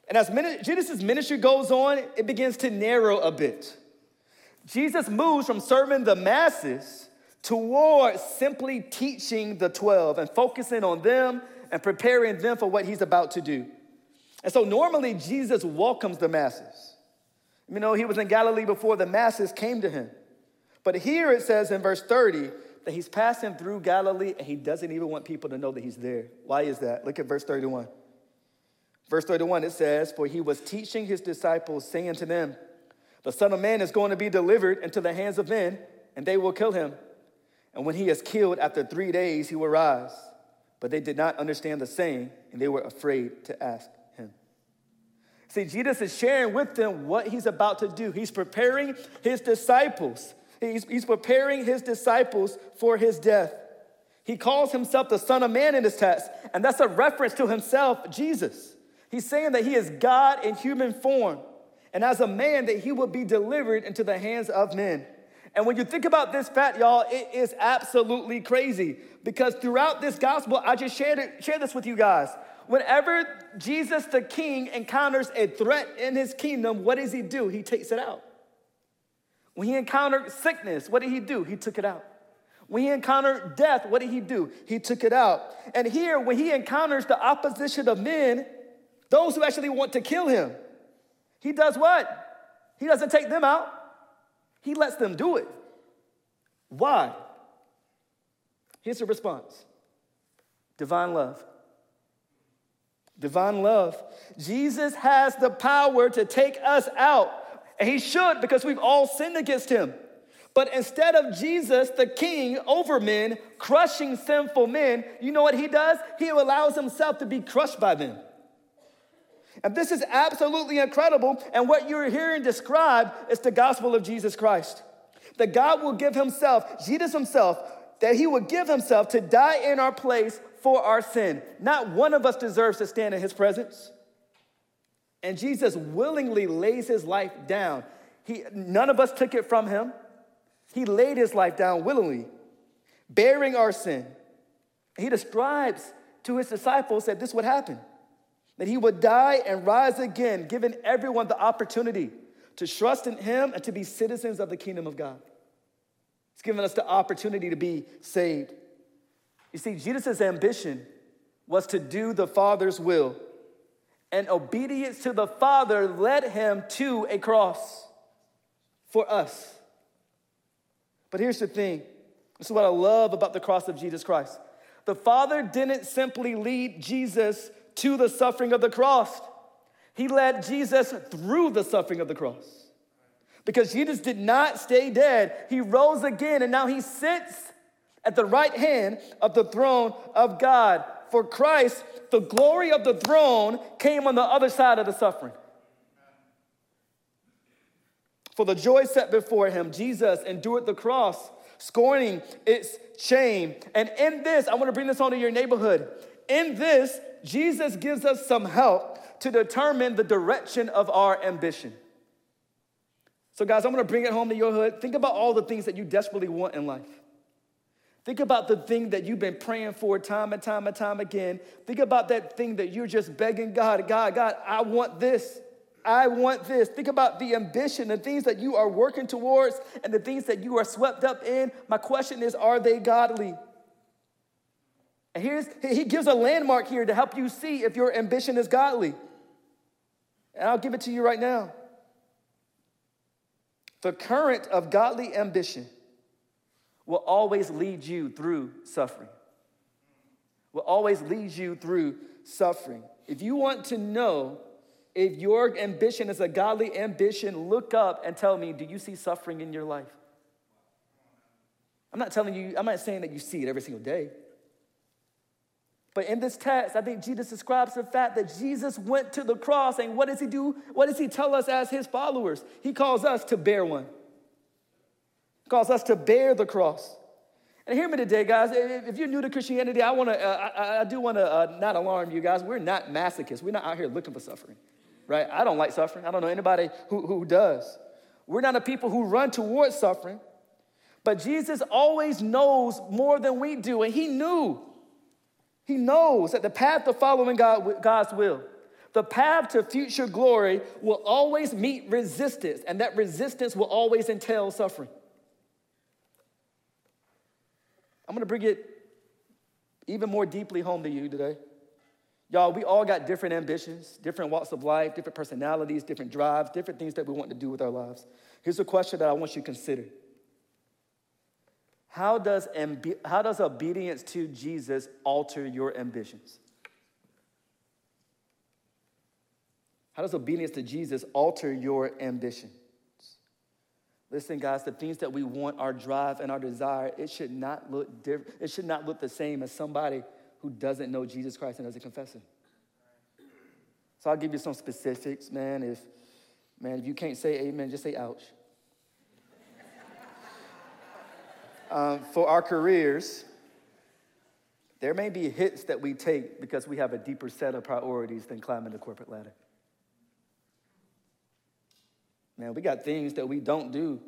And 0.07 0.17
as 0.17 0.29
Jesus' 0.63 1.01
ministry 1.01 1.37
goes 1.37 1.71
on, 1.71 1.97
it 2.15 2.27
begins 2.27 2.57
to 2.57 2.69
narrow 2.69 3.19
a 3.19 3.31
bit. 3.31 3.75
Jesus 4.65 5.09
moves 5.09 5.47
from 5.47 5.59
serving 5.59 6.03
the 6.03 6.15
masses 6.15 7.09
toward 7.41 8.19
simply 8.19 8.81
teaching 8.81 9.57
the 9.57 9.69
12 9.69 10.19
and 10.19 10.29
focusing 10.29 10.83
on 10.83 11.01
them 11.01 11.41
and 11.71 11.81
preparing 11.81 12.37
them 12.37 12.57
for 12.57 12.67
what 12.67 12.85
he's 12.85 13.01
about 13.01 13.31
to 13.31 13.41
do. 13.41 13.65
And 14.43 14.51
so 14.51 14.63
normally 14.63 15.13
Jesus 15.13 15.63
welcomes 15.63 16.17
the 16.17 16.27
masses. 16.27 16.95
You 17.71 17.79
know, 17.79 17.93
he 17.93 18.05
was 18.05 18.17
in 18.17 18.27
Galilee 18.27 18.65
before 18.65 18.97
the 18.97 19.05
masses 19.05 19.51
came 19.51 19.81
to 19.81 19.89
him. 19.89 20.09
But 20.83 20.95
here 20.95 21.31
it 21.31 21.41
says 21.43 21.71
in 21.71 21.81
verse 21.81 22.03
30 22.03 22.51
that 22.85 22.93
he's 22.93 23.07
passing 23.07 23.55
through 23.55 23.79
Galilee 23.79 24.33
and 24.37 24.45
he 24.45 24.55
doesn't 24.55 24.91
even 24.91 25.07
want 25.07 25.23
people 25.23 25.49
to 25.49 25.57
know 25.57 25.71
that 25.71 25.83
he's 25.83 25.95
there. 25.95 26.27
Why 26.45 26.63
is 26.63 26.79
that? 26.79 27.05
Look 27.05 27.19
at 27.19 27.25
verse 27.25 27.45
31. 27.45 27.87
Verse 29.09 29.25
31, 29.25 29.63
it 29.63 29.71
says, 29.71 30.11
For 30.11 30.27
he 30.27 30.41
was 30.41 30.59
teaching 30.59 31.05
his 31.05 31.21
disciples, 31.21 31.87
saying 31.87 32.15
to 32.15 32.25
them, 32.25 32.55
The 33.23 33.31
Son 33.31 33.53
of 33.53 33.59
Man 33.59 33.81
is 33.81 33.91
going 33.91 34.11
to 34.11 34.17
be 34.17 34.29
delivered 34.29 34.79
into 34.79 35.01
the 35.01 35.13
hands 35.13 35.37
of 35.37 35.49
men, 35.49 35.77
and 36.15 36.25
they 36.25 36.37
will 36.37 36.53
kill 36.53 36.71
him. 36.71 36.93
And 37.73 37.85
when 37.85 37.95
he 37.95 38.09
is 38.09 38.21
killed, 38.21 38.59
after 38.59 38.83
three 38.83 39.11
days, 39.11 39.49
he 39.49 39.55
will 39.55 39.67
rise. 39.69 40.13
But 40.79 40.91
they 40.91 40.99
did 40.99 41.17
not 41.17 41.37
understand 41.37 41.81
the 41.81 41.87
saying, 41.87 42.29
and 42.51 42.61
they 42.61 42.67
were 42.67 42.81
afraid 42.81 43.45
to 43.45 43.63
ask. 43.63 43.89
See, 45.53 45.65
Jesus 45.65 46.01
is 46.01 46.17
sharing 46.17 46.51
with 46.55 46.73
them 46.73 47.05
what 47.05 47.27
he's 47.27 47.45
about 47.45 47.77
to 47.79 47.87
do. 47.87 48.11
He's 48.11 48.31
preparing 48.31 48.95
his 49.21 49.39
disciples. 49.39 50.33
He's, 50.59 50.83
he's 50.85 51.05
preparing 51.05 51.63
his 51.63 51.83
disciples 51.83 52.57
for 52.77 52.97
his 52.97 53.19
death. 53.19 53.53
He 54.23 54.35
calls 54.35 54.71
himself 54.71 55.09
the 55.09 55.19
Son 55.19 55.43
of 55.43 55.51
Man 55.51 55.75
in 55.75 55.83
this 55.83 55.95
text, 55.95 56.31
and 56.55 56.65
that's 56.65 56.79
a 56.79 56.87
reference 56.87 57.35
to 57.35 57.45
himself, 57.45 58.09
Jesus. 58.09 58.73
He's 59.11 59.29
saying 59.29 59.51
that 59.51 59.63
he 59.63 59.75
is 59.75 59.91
God 59.91 60.43
in 60.43 60.55
human 60.55 60.91
form, 60.91 61.37
and 61.93 62.03
as 62.03 62.19
a 62.19 62.25
man, 62.25 62.65
that 62.65 62.79
he 62.79 62.91
will 62.91 63.05
be 63.05 63.23
delivered 63.23 63.83
into 63.83 64.03
the 64.03 64.17
hands 64.17 64.49
of 64.49 64.73
men. 64.73 65.05
And 65.53 65.67
when 65.67 65.77
you 65.77 65.83
think 65.83 66.05
about 66.05 66.33
this 66.33 66.49
fact, 66.49 66.79
y'all, 66.79 67.05
it 67.11 67.29
is 67.31 67.53
absolutely 67.59 68.41
crazy 68.41 68.97
because 69.23 69.53
throughout 69.53 70.01
this 70.01 70.17
gospel, 70.17 70.59
I 70.65 70.75
just 70.75 70.97
shared, 70.97 71.19
it, 71.19 71.43
shared 71.43 71.61
this 71.61 71.75
with 71.75 71.85
you 71.85 71.95
guys. 71.95 72.29
Whenever 72.67 73.27
Jesus 73.57 74.05
the 74.05 74.21
King 74.21 74.67
encounters 74.67 75.29
a 75.35 75.47
threat 75.47 75.87
in 75.97 76.15
his 76.15 76.33
kingdom, 76.33 76.83
what 76.83 76.95
does 76.95 77.11
he 77.11 77.21
do? 77.21 77.47
He 77.47 77.63
takes 77.63 77.91
it 77.91 77.99
out. 77.99 78.23
When 79.53 79.67
he 79.67 79.75
encountered 79.75 80.31
sickness, 80.31 80.89
what 80.89 81.01
did 81.01 81.11
he 81.11 81.19
do? 81.19 81.43
He 81.43 81.55
took 81.55 81.77
it 81.77 81.85
out. 81.85 82.03
When 82.67 82.83
he 82.83 82.89
encountered 82.89 83.55
death, 83.55 83.85
what 83.85 84.01
did 84.01 84.09
he 84.09 84.19
do? 84.19 84.49
He 84.65 84.79
took 84.79 85.03
it 85.03 85.13
out. 85.13 85.41
And 85.75 85.87
here, 85.87 86.19
when 86.19 86.37
he 86.37 86.51
encounters 86.51 87.05
the 87.05 87.21
opposition 87.21 87.87
of 87.87 87.99
men, 87.99 88.45
those 89.09 89.35
who 89.35 89.43
actually 89.43 89.69
want 89.69 89.93
to 89.93 90.01
kill 90.01 90.27
him. 90.27 90.53
He 91.39 91.51
does 91.51 91.77
what? 91.77 92.23
He 92.79 92.87
doesn't 92.87 93.11
take 93.11 93.29
them 93.29 93.43
out, 93.43 93.71
he 94.61 94.73
lets 94.73 94.95
them 94.95 95.15
do 95.15 95.37
it. 95.37 95.47
Why? 96.69 97.13
Here's 98.81 98.99
the 98.99 99.05
response 99.05 99.65
divine 100.77 101.13
love. 101.13 101.43
Divine 103.19 103.61
love. 103.61 104.01
Jesus 104.37 104.95
has 104.95 105.35
the 105.35 105.49
power 105.49 106.09
to 106.09 106.25
take 106.25 106.57
us 106.63 106.89
out, 106.97 107.31
and 107.79 107.87
he 107.87 107.99
should 107.99 108.41
because 108.41 108.65
we've 108.65 108.79
all 108.79 109.07
sinned 109.07 109.37
against 109.37 109.69
him. 109.69 109.93
But 110.53 110.73
instead 110.73 111.15
of 111.15 111.37
Jesus, 111.37 111.89
the 111.89 112.05
king 112.05 112.59
over 112.67 112.99
men, 112.99 113.37
crushing 113.57 114.15
sinful 114.15 114.67
men, 114.67 115.03
you 115.19 115.31
know 115.31 115.41
what 115.41 115.55
he 115.55 115.67
does? 115.67 115.97
He 116.19 116.29
allows 116.29 116.75
himself 116.75 117.17
to 117.19 117.25
be 117.25 117.39
crushed 117.39 117.79
by 117.79 117.95
them. 117.95 118.17
And 119.63 119.75
this 119.75 119.91
is 119.91 120.03
absolutely 120.09 120.79
incredible. 120.79 121.41
And 121.53 121.67
what 121.69 121.89
you're 121.89 122.09
hearing 122.09 122.43
described 122.43 123.11
is 123.29 123.39
the 123.39 123.51
gospel 123.51 123.93
of 123.93 124.03
Jesus 124.03 124.35
Christ. 124.35 124.81
That 125.37 125.53
God 125.53 125.83
will 125.83 125.93
give 125.93 126.15
Himself, 126.15 126.85
Jesus 126.85 127.11
Himself, 127.13 127.59
that 127.99 128.15
He 128.15 128.25
would 128.25 128.47
give 128.47 128.67
Himself 128.67 129.09
to 129.09 129.21
die 129.21 129.57
in 129.57 129.79
our 129.79 129.91
place 129.91 130.39
for 130.63 130.81
our 130.81 131.01
sin. 131.01 131.43
Not 131.59 131.89
one 131.89 132.13
of 132.13 132.25
us 132.25 132.35
deserves 132.35 132.79
to 132.79 132.87
stand 132.87 133.13
in 133.13 133.21
His 133.21 133.33
presence. 133.33 133.91
And 135.21 135.37
Jesus 135.37 135.75
willingly 135.75 136.47
lays 136.47 136.87
His 136.87 137.03
life 137.03 137.31
down. 137.45 137.83
He, 138.23 138.43
none 138.53 138.89
of 138.89 138.99
us 138.99 139.11
took 139.11 139.35
it 139.35 139.47
from 139.47 139.67
Him. 139.67 139.93
He 140.73 140.85
laid 140.85 141.17
His 141.17 141.35
life 141.35 141.55
down 141.55 141.83
willingly, 141.83 142.25
bearing 143.09 143.55
our 143.55 143.71
sin. 143.71 144.07
He 144.97 145.09
describes 145.09 145.93
to 146.23 146.37
His 146.37 146.47
disciples 146.47 147.05
that 147.05 147.19
this 147.19 147.33
would 147.33 147.45
happen 147.45 147.79
that 148.57 148.67
he 148.67 148.77
would 148.77 148.99
die 148.99 149.41
and 149.45 149.65
rise 149.65 149.99
again, 149.99 150.47
giving 150.47 150.75
everyone 150.83 151.27
the 151.27 151.39
opportunity 151.39 152.11
to 152.55 152.67
trust 152.67 153.07
in 153.07 153.17
him 153.17 153.51
and 153.53 153.63
to 153.63 153.71
be 153.71 153.83
citizens 153.83 154.39
of 154.39 154.49
the 154.49 154.57
kingdom 154.57 154.85
of 154.85 154.95
God. 154.95 155.19
He's 156.33 156.41
given 156.43 156.63
us 156.63 156.73
the 156.73 156.87
opportunity 156.87 157.49
to 157.49 157.55
be 157.55 157.85
saved. 158.01 158.53
You 159.53 159.59
see, 159.59 159.75
Jesus' 159.75 160.19
ambition 160.19 160.85
was 161.47 161.67
to 161.67 161.79
do 161.79 162.13
the 162.13 162.27
Father's 162.27 162.79
will, 162.79 163.15
and 164.11 164.27
obedience 164.27 165.03
to 165.03 165.13
the 165.13 165.27
Father 165.27 165.87
led 165.87 166.31
him 166.31 166.63
to 166.69 167.07
a 167.09 167.19
cross 167.19 167.87
for 168.87 169.09
us. 169.09 169.55
But 171.11 171.19
here's 171.19 171.39
the 171.39 171.47
thing 171.47 171.83
this 172.39 172.47
is 172.47 172.51
what 172.51 172.65
I 172.65 172.69
love 172.69 173.13
about 173.13 173.33
the 173.33 173.39
cross 173.39 173.67
of 173.67 173.79
Jesus 173.79 174.03
Christ. 174.03 174.39
The 174.85 174.95
Father 174.95 175.43
didn't 175.43 175.85
simply 175.85 176.35
lead 176.35 176.81
Jesus 176.81 177.51
to 177.75 177.95
the 177.95 178.09
suffering 178.09 178.51
of 178.51 178.61
the 178.61 178.69
cross. 178.69 179.21
He 179.93 180.07
led 180.07 180.43
Jesus 180.43 180.93
through 181.11 181.51
the 181.51 181.63
suffering 181.63 182.01
of 182.01 182.07
the 182.07 182.15
cross. 182.15 182.67
Because 183.45 183.71
Jesus 183.71 183.99
did 183.99 184.17
not 184.17 184.59
stay 184.59 184.89
dead, 184.89 185.45
he 185.49 185.61
rose 185.61 186.03
again, 186.03 186.41
and 186.41 186.51
now 186.51 186.65
he 186.65 186.81
sits 186.81 187.52
at 188.05 188.15
the 188.15 188.25
right 188.25 188.55
hand 188.55 188.99
of 189.21 189.33
the 189.33 189.43
throne 189.45 189.93
of 190.15 190.39
God. 190.39 190.83
For 191.09 191.23
Christ, 191.23 191.83
the 192.11 192.19
glory 192.19 192.71
of 192.71 192.83
the 192.83 192.95
throne 192.95 193.59
came 193.79 194.07
on 194.07 194.15
the 194.15 194.21
other 194.21 194.49
side 194.49 194.79
of 194.79 194.85
the 194.85 194.93
suffering. 194.93 195.33
For 198.35 198.45
the 198.45 198.55
joy 198.55 198.85
set 198.85 199.11
before 199.11 199.49
him, 199.49 199.71
Jesus 199.71 200.19
endured 200.25 200.65
the 200.65 200.73
cross, 200.73 201.29
scorning 201.59 202.21
its 202.45 202.77
shame. 202.97 203.55
And 203.75 203.91
in 203.99 204.23
this, 204.23 204.47
I 204.47 204.55
want 204.55 204.67
to 204.67 204.71
bring 204.71 204.87
this 204.87 204.99
onto 204.99 205.17
your 205.17 205.31
neighborhood. 205.31 205.87
In 206.27 206.55
this, 206.55 206.99
Jesus 207.23 207.75
gives 207.75 208.05
us 208.05 208.25
some 208.25 208.45
help 208.45 209.19
to 209.19 209.31
determine 209.31 209.95
the 209.95 210.03
direction 210.03 210.69
of 210.69 210.89
our 210.89 211.23
ambition. 211.23 211.73
So, 213.35 213.45
guys, 213.45 213.65
I'm 213.65 213.71
gonna 213.71 213.83
bring 213.83 214.05
it 214.05 214.11
home 214.11 214.29
to 214.29 214.35
your 214.35 214.51
hood. 214.51 214.81
Think 214.81 214.95
about 214.95 215.13
all 215.13 215.33
the 215.33 215.43
things 215.43 215.65
that 215.65 215.75
you 215.75 215.83
desperately 215.83 216.27
want 216.27 216.55
in 216.55 216.65
life. 216.65 216.87
Think 218.05 218.19
about 218.19 218.49
the 218.49 218.57
thing 218.57 218.89
that 218.89 219.05
you've 219.05 219.19
been 219.19 219.37
praying 219.37 219.73
for 219.73 219.97
time 219.97 220.33
and 220.33 220.41
time 220.41 220.67
and 220.67 220.75
time 220.75 220.99
again. 220.99 221.39
Think 221.65 221.79
about 221.79 222.09
that 222.09 222.35
thing 222.35 222.57
that 222.57 222.73
you're 222.73 222.87
just 222.87 223.15
begging 223.15 223.53
God, 223.53 223.87
God, 223.87 224.13
God, 224.13 224.35
I 224.45 224.61
want 224.61 224.99
this. 224.99 225.39
I 225.85 226.07
want 226.07 226.43
this. 226.45 226.69
Think 226.69 226.87
about 226.87 227.19
the 227.19 227.35
ambition, 227.35 227.89
the 227.89 227.97
things 227.97 228.23
that 228.23 228.39
you 228.39 228.55
are 228.55 228.69
working 228.69 229.07
towards, 229.07 229.59
and 229.83 229.93
the 229.93 229.99
things 229.99 230.25
that 230.25 230.43
you 230.43 230.57
are 230.57 230.63
swept 230.65 231.03
up 231.03 231.23
in. 231.23 231.51
My 231.67 231.77
question 231.77 232.23
is, 232.23 232.35
are 232.35 232.59
they 232.59 232.79
godly? 232.79 233.33
And 235.15 235.23
here's, 235.23 235.45
he 235.61 235.83
gives 235.85 236.07
a 236.07 236.13
landmark 236.13 236.67
here 236.67 236.85
to 236.85 236.93
help 236.93 237.15
you 237.15 237.29
see 237.29 237.63
if 237.63 237.75
your 237.75 237.95
ambition 237.95 238.37
is 238.37 238.47
godly. 238.47 238.93
And 240.35 240.49
I'll 240.49 240.57
give 240.57 240.73
it 240.73 240.81
to 240.81 240.91
you 240.91 241.03
right 241.03 241.19
now. 241.19 241.53
The 243.81 243.93
current 243.93 244.47
of 244.47 244.71
godly 244.71 245.15
ambition 245.15 245.67
will 246.85 246.97
always 246.97 247.49
lead 247.49 247.83
you 247.83 248.09
through 248.09 248.51
suffering. 248.63 249.09
Will 250.51 250.61
always 250.61 251.01
lead 251.01 251.31
you 251.31 251.55
through 251.55 251.95
suffering. 252.23 252.83
If 253.07 253.21
you 253.21 253.35
want 253.35 253.65
to 253.65 253.77
know 253.77 254.39
if 254.95 255.17
your 255.17 255.57
ambition 255.57 256.09
is 256.09 256.19
a 256.19 256.27
godly 256.27 256.77
ambition, 256.77 257.49
look 257.49 257.73
up 257.73 258.03
and 258.05 258.15
tell 258.15 258.37
me, 258.37 258.53
do 258.53 258.65
you 258.65 258.77
see 258.77 258.95
suffering 258.95 259.41
in 259.41 259.51
your 259.51 259.63
life? 259.63 259.87
I'm 261.91 261.99
not 261.99 262.11
telling 262.11 262.35
you, 262.35 262.55
I'm 262.57 262.65
not 262.65 262.79
saying 262.79 263.01
that 263.01 263.11
you 263.11 263.19
see 263.19 263.43
it 263.43 263.49
every 263.49 263.61
single 263.61 263.83
day. 263.83 264.09
But 265.95 266.05
in 266.05 266.19
this 266.19 266.37
text, 266.37 266.75
I 266.75 266.81
think 266.81 267.03
Jesus 267.03 267.29
describes 267.29 267.75
the 267.75 267.83
fact 267.83 268.15
that 268.15 268.35
Jesus 268.39 268.79
went 268.79 269.13
to 269.13 269.23
the 269.23 269.35
cross, 269.35 269.77
and 269.77 269.95
what 269.95 270.07
does 270.07 270.19
he 270.19 270.25
do? 270.25 270.55
What 270.73 270.87
does 270.87 270.97
he 270.97 271.07
tell 271.07 271.35
us 271.35 271.47
as 271.47 271.69
his 271.69 271.85
followers? 271.85 272.43
He 272.63 272.73
calls 272.73 273.05
us 273.05 273.23
to 273.25 273.37
bear 273.37 273.63
one. 273.63 273.85
Calls 275.53 275.69
us 275.69 275.83
to 275.83 275.95
bear 275.95 276.33
the 276.33 276.45
cross. 276.45 276.97
And 277.67 277.77
hear 277.77 277.87
me 277.87 277.97
today, 277.97 278.23
guys. 278.23 278.49
If 278.53 278.97
you're 278.97 279.07
new 279.07 279.21
to 279.21 279.29
Christianity, 279.29 279.81
I 279.81 279.91
want 279.91 280.09
to, 280.09 280.19
uh, 280.19 280.49
I, 280.55 280.81
I, 280.81 280.83
do 280.83 280.99
want 280.99 281.17
to 281.17 281.25
uh, 281.25 281.57
not 281.59 281.75
alarm 281.75 282.11
you 282.11 282.21
guys. 282.21 282.43
We're 282.43 282.59
not 282.59 282.89
masochists. 282.89 283.41
We're 283.41 283.51
not 283.51 283.63
out 283.63 283.77
here 283.77 283.87
looking 283.87 284.13
for 284.13 284.19
suffering 284.19 284.57
right? 285.07 285.27
I 285.31 285.43
don't 285.43 285.57
like 285.57 285.71
suffering. 285.71 286.05
I 286.05 286.11
don't 286.11 286.21
know 286.21 286.27
anybody 286.27 286.69
who, 286.89 287.05
who 287.05 287.25
does. 287.25 287.77
We're 288.27 288.41
not 288.41 288.55
a 288.55 288.61
people 288.61 288.89
who 288.89 289.03
run 289.03 289.31
towards 289.31 289.77
suffering, 289.77 290.19
but 291.03 291.23
Jesus 291.23 291.61
always 291.69 292.21
knows 292.21 292.79
more 292.89 293.19
than 293.19 293.39
we 293.39 293.55
do, 293.55 293.83
and 293.83 293.93
He 293.93 294.07
knew. 294.07 294.61
He 295.65 295.75
knows 295.75 296.31
that 296.31 296.41
the 296.41 296.49
path 296.49 296.85
to 296.85 296.93
following 296.93 297.35
God, 297.35 297.81
God's 297.81 298.13
will, 298.13 298.43
the 298.93 299.03
path 299.03 299.49
to 299.49 299.63
future 299.63 300.07
glory 300.07 300.61
will 300.81 301.01
always 301.05 301.53
meet 301.53 301.89
resistance, 301.89 302.61
and 302.67 302.79
that 302.79 302.95
resistance 302.95 303.55
will 303.55 303.65
always 303.65 304.09
entail 304.09 304.51
suffering. 304.51 304.89
I'm 308.07 308.15
gonna 308.15 308.25
bring 308.25 308.43
it 308.43 308.69
even 309.87 310.09
more 310.09 310.25
deeply 310.25 310.61
home 310.61 310.83
to 310.83 310.89
you 310.89 311.09
today. 311.09 311.37
Y'all, 312.29 312.51
we 312.51 312.63
all 312.63 312.83
got 312.83 313.05
different 313.05 313.33
ambitions, 313.33 313.99
different 314.01 314.31
walks 314.31 314.51
of 314.51 314.63
life, 314.63 314.95
different 314.95 315.15
personalities, 315.15 315.83
different 315.83 316.11
drives, 316.11 316.49
different 316.49 316.79
things 316.79 316.95
that 316.95 317.05
we 317.05 317.13
want 317.13 317.29
to 317.29 317.35
do 317.35 317.49
with 317.49 317.61
our 317.61 317.69
lives. 317.69 318.07
Here's 318.41 318.59
a 318.59 318.65
question 318.65 318.99
that 318.99 319.07
I 319.07 319.11
want 319.11 319.35
you 319.35 319.41
to 319.41 319.45
consider 319.45 319.85
How 321.87 322.17
does, 322.17 322.47
ambi- 322.57 322.97
how 323.05 323.21
does 323.21 323.39
obedience 323.39 324.01
to 324.03 324.27
Jesus 324.27 324.87
alter 325.03 325.45
your 325.45 325.77
ambitions? 325.77 326.39
How 329.93 330.01
does 330.01 330.15
obedience 330.15 330.51
to 330.51 330.63
Jesus 330.63 331.05
alter 331.13 331.53
your 331.53 331.91
ambitions? 332.01 332.55
Listen, 334.13 334.37
guys, 334.37 334.63
the 334.63 334.71
things 334.71 334.99
that 334.99 335.11
we 335.11 335.23
want, 335.23 335.59
our 335.59 335.73
drive 335.73 336.19
and 336.19 336.31
our 336.31 336.37
desire, 336.37 336.91
it 336.99 337.09
should 337.09 337.31
not 337.31 337.71
look 337.71 338.03
different. 338.03 338.35
It 338.39 338.51
should 338.51 338.65
not 338.65 338.85
look 338.85 339.01
the 339.01 339.09
same 339.09 339.41
as 339.41 339.51
somebody 339.51 340.03
who 340.39 340.51
doesn't 340.51 340.91
know 340.91 341.03
Jesus 341.03 341.35
Christ 341.35 341.57
and 341.57 341.67
doesn't 341.67 341.81
confess 341.81 342.13
him. 342.13 342.21
So 343.97 344.11
I'll 344.11 344.17
give 344.17 344.31
you 344.31 344.37
some 344.37 344.53
specifics, 344.53 345.31
man. 345.31 345.63
If 345.63 345.79
man, 346.61 346.77
if 346.77 346.85
you 346.85 346.93
can't 346.93 347.17
say 347.17 347.39
amen, 347.39 347.71
just 347.71 347.81
say 347.81 347.95
ouch. 347.95 348.21
um, 351.71 352.01
for 352.13 352.29
our 352.29 352.43
careers, 352.43 353.25
there 354.79 354.93
may 354.93 355.09
be 355.09 355.27
hits 355.27 355.63
that 355.63 355.81
we 355.81 355.95
take 355.95 356.39
because 356.39 356.67
we 356.67 356.77
have 356.77 356.93
a 356.93 356.99
deeper 356.99 357.29
set 357.29 357.55
of 357.55 357.63
priorities 357.63 358.27
than 358.27 358.39
climbing 358.39 358.73
the 358.73 358.77
corporate 358.77 359.09
ladder. 359.09 359.33
Man, 362.37 362.53
we 362.53 362.61
got 362.61 362.83
things 362.83 363.13
that 363.13 363.27
we 363.27 363.39
don't 363.39 363.71
do 363.71 363.99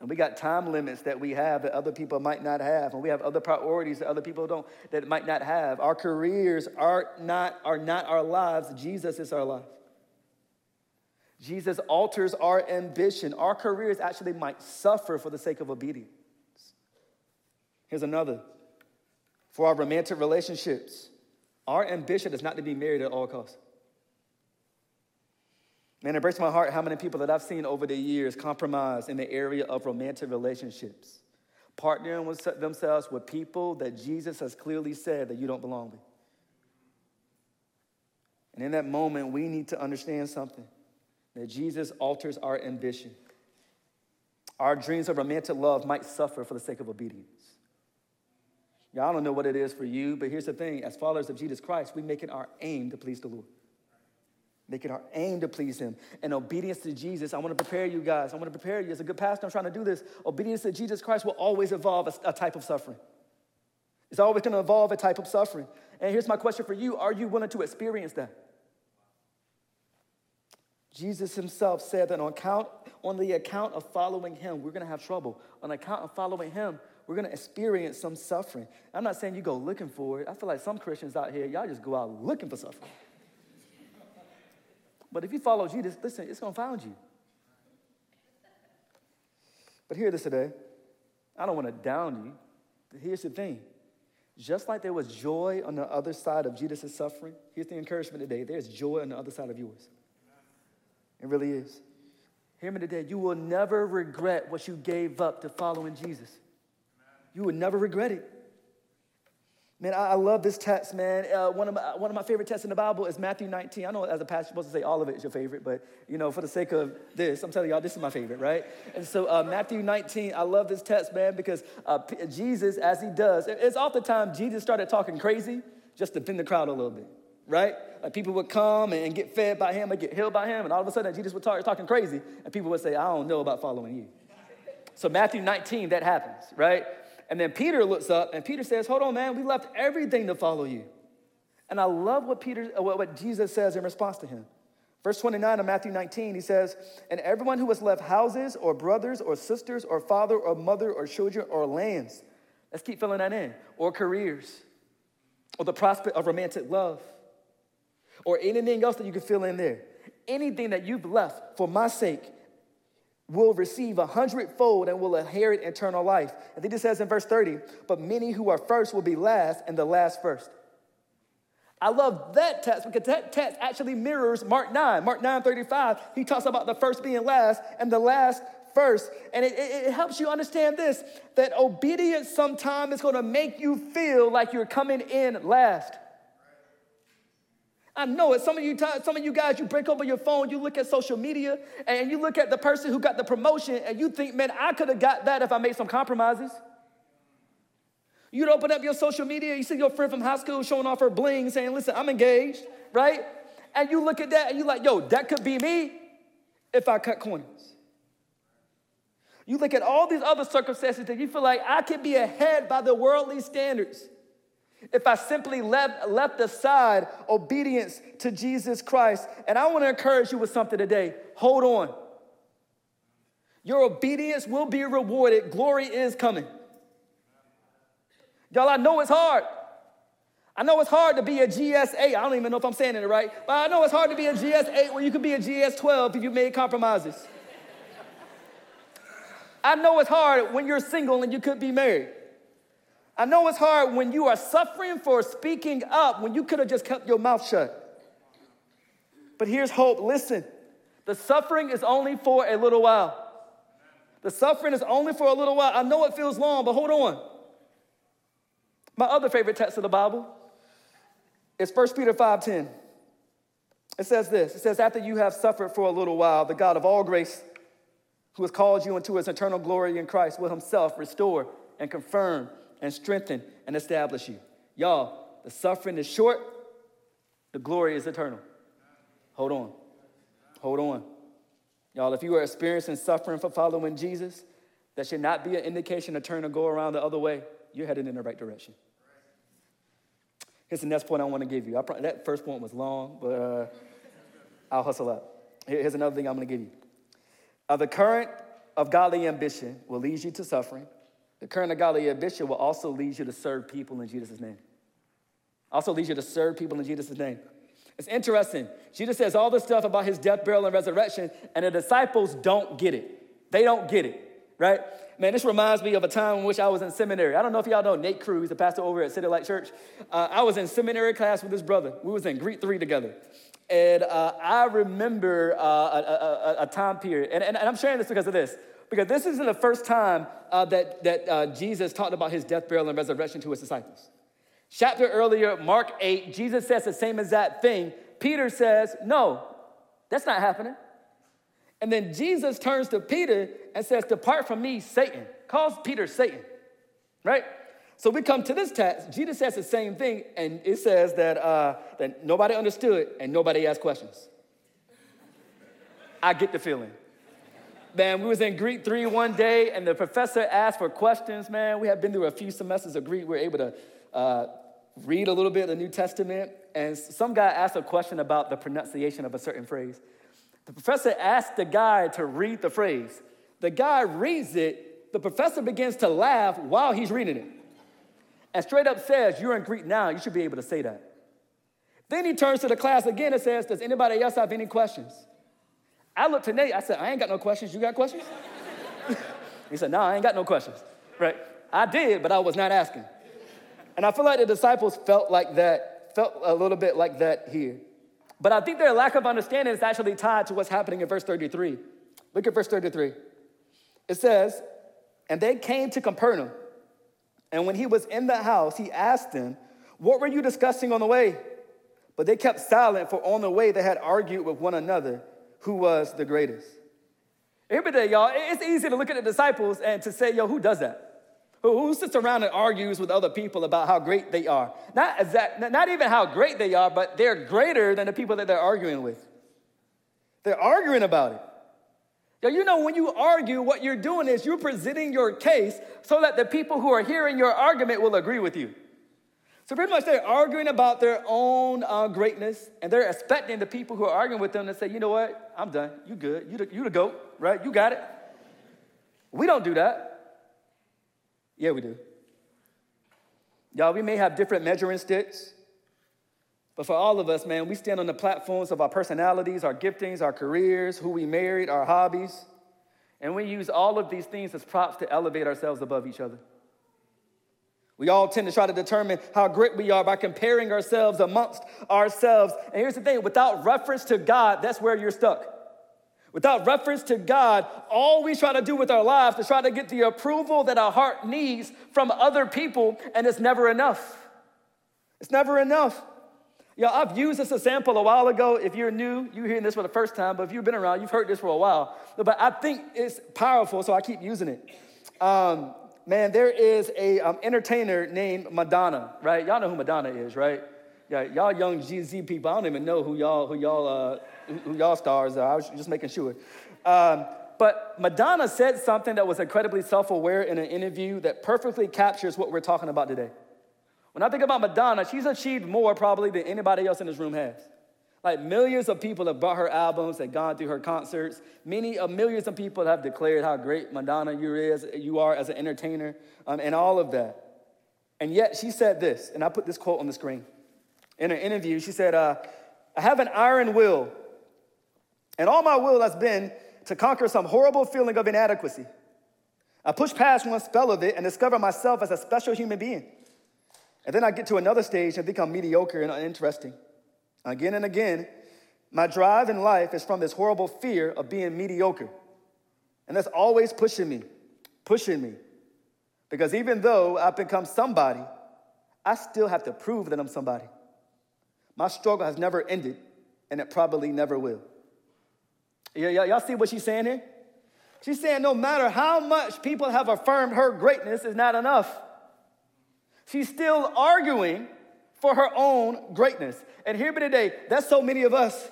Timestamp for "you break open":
189.58-190.06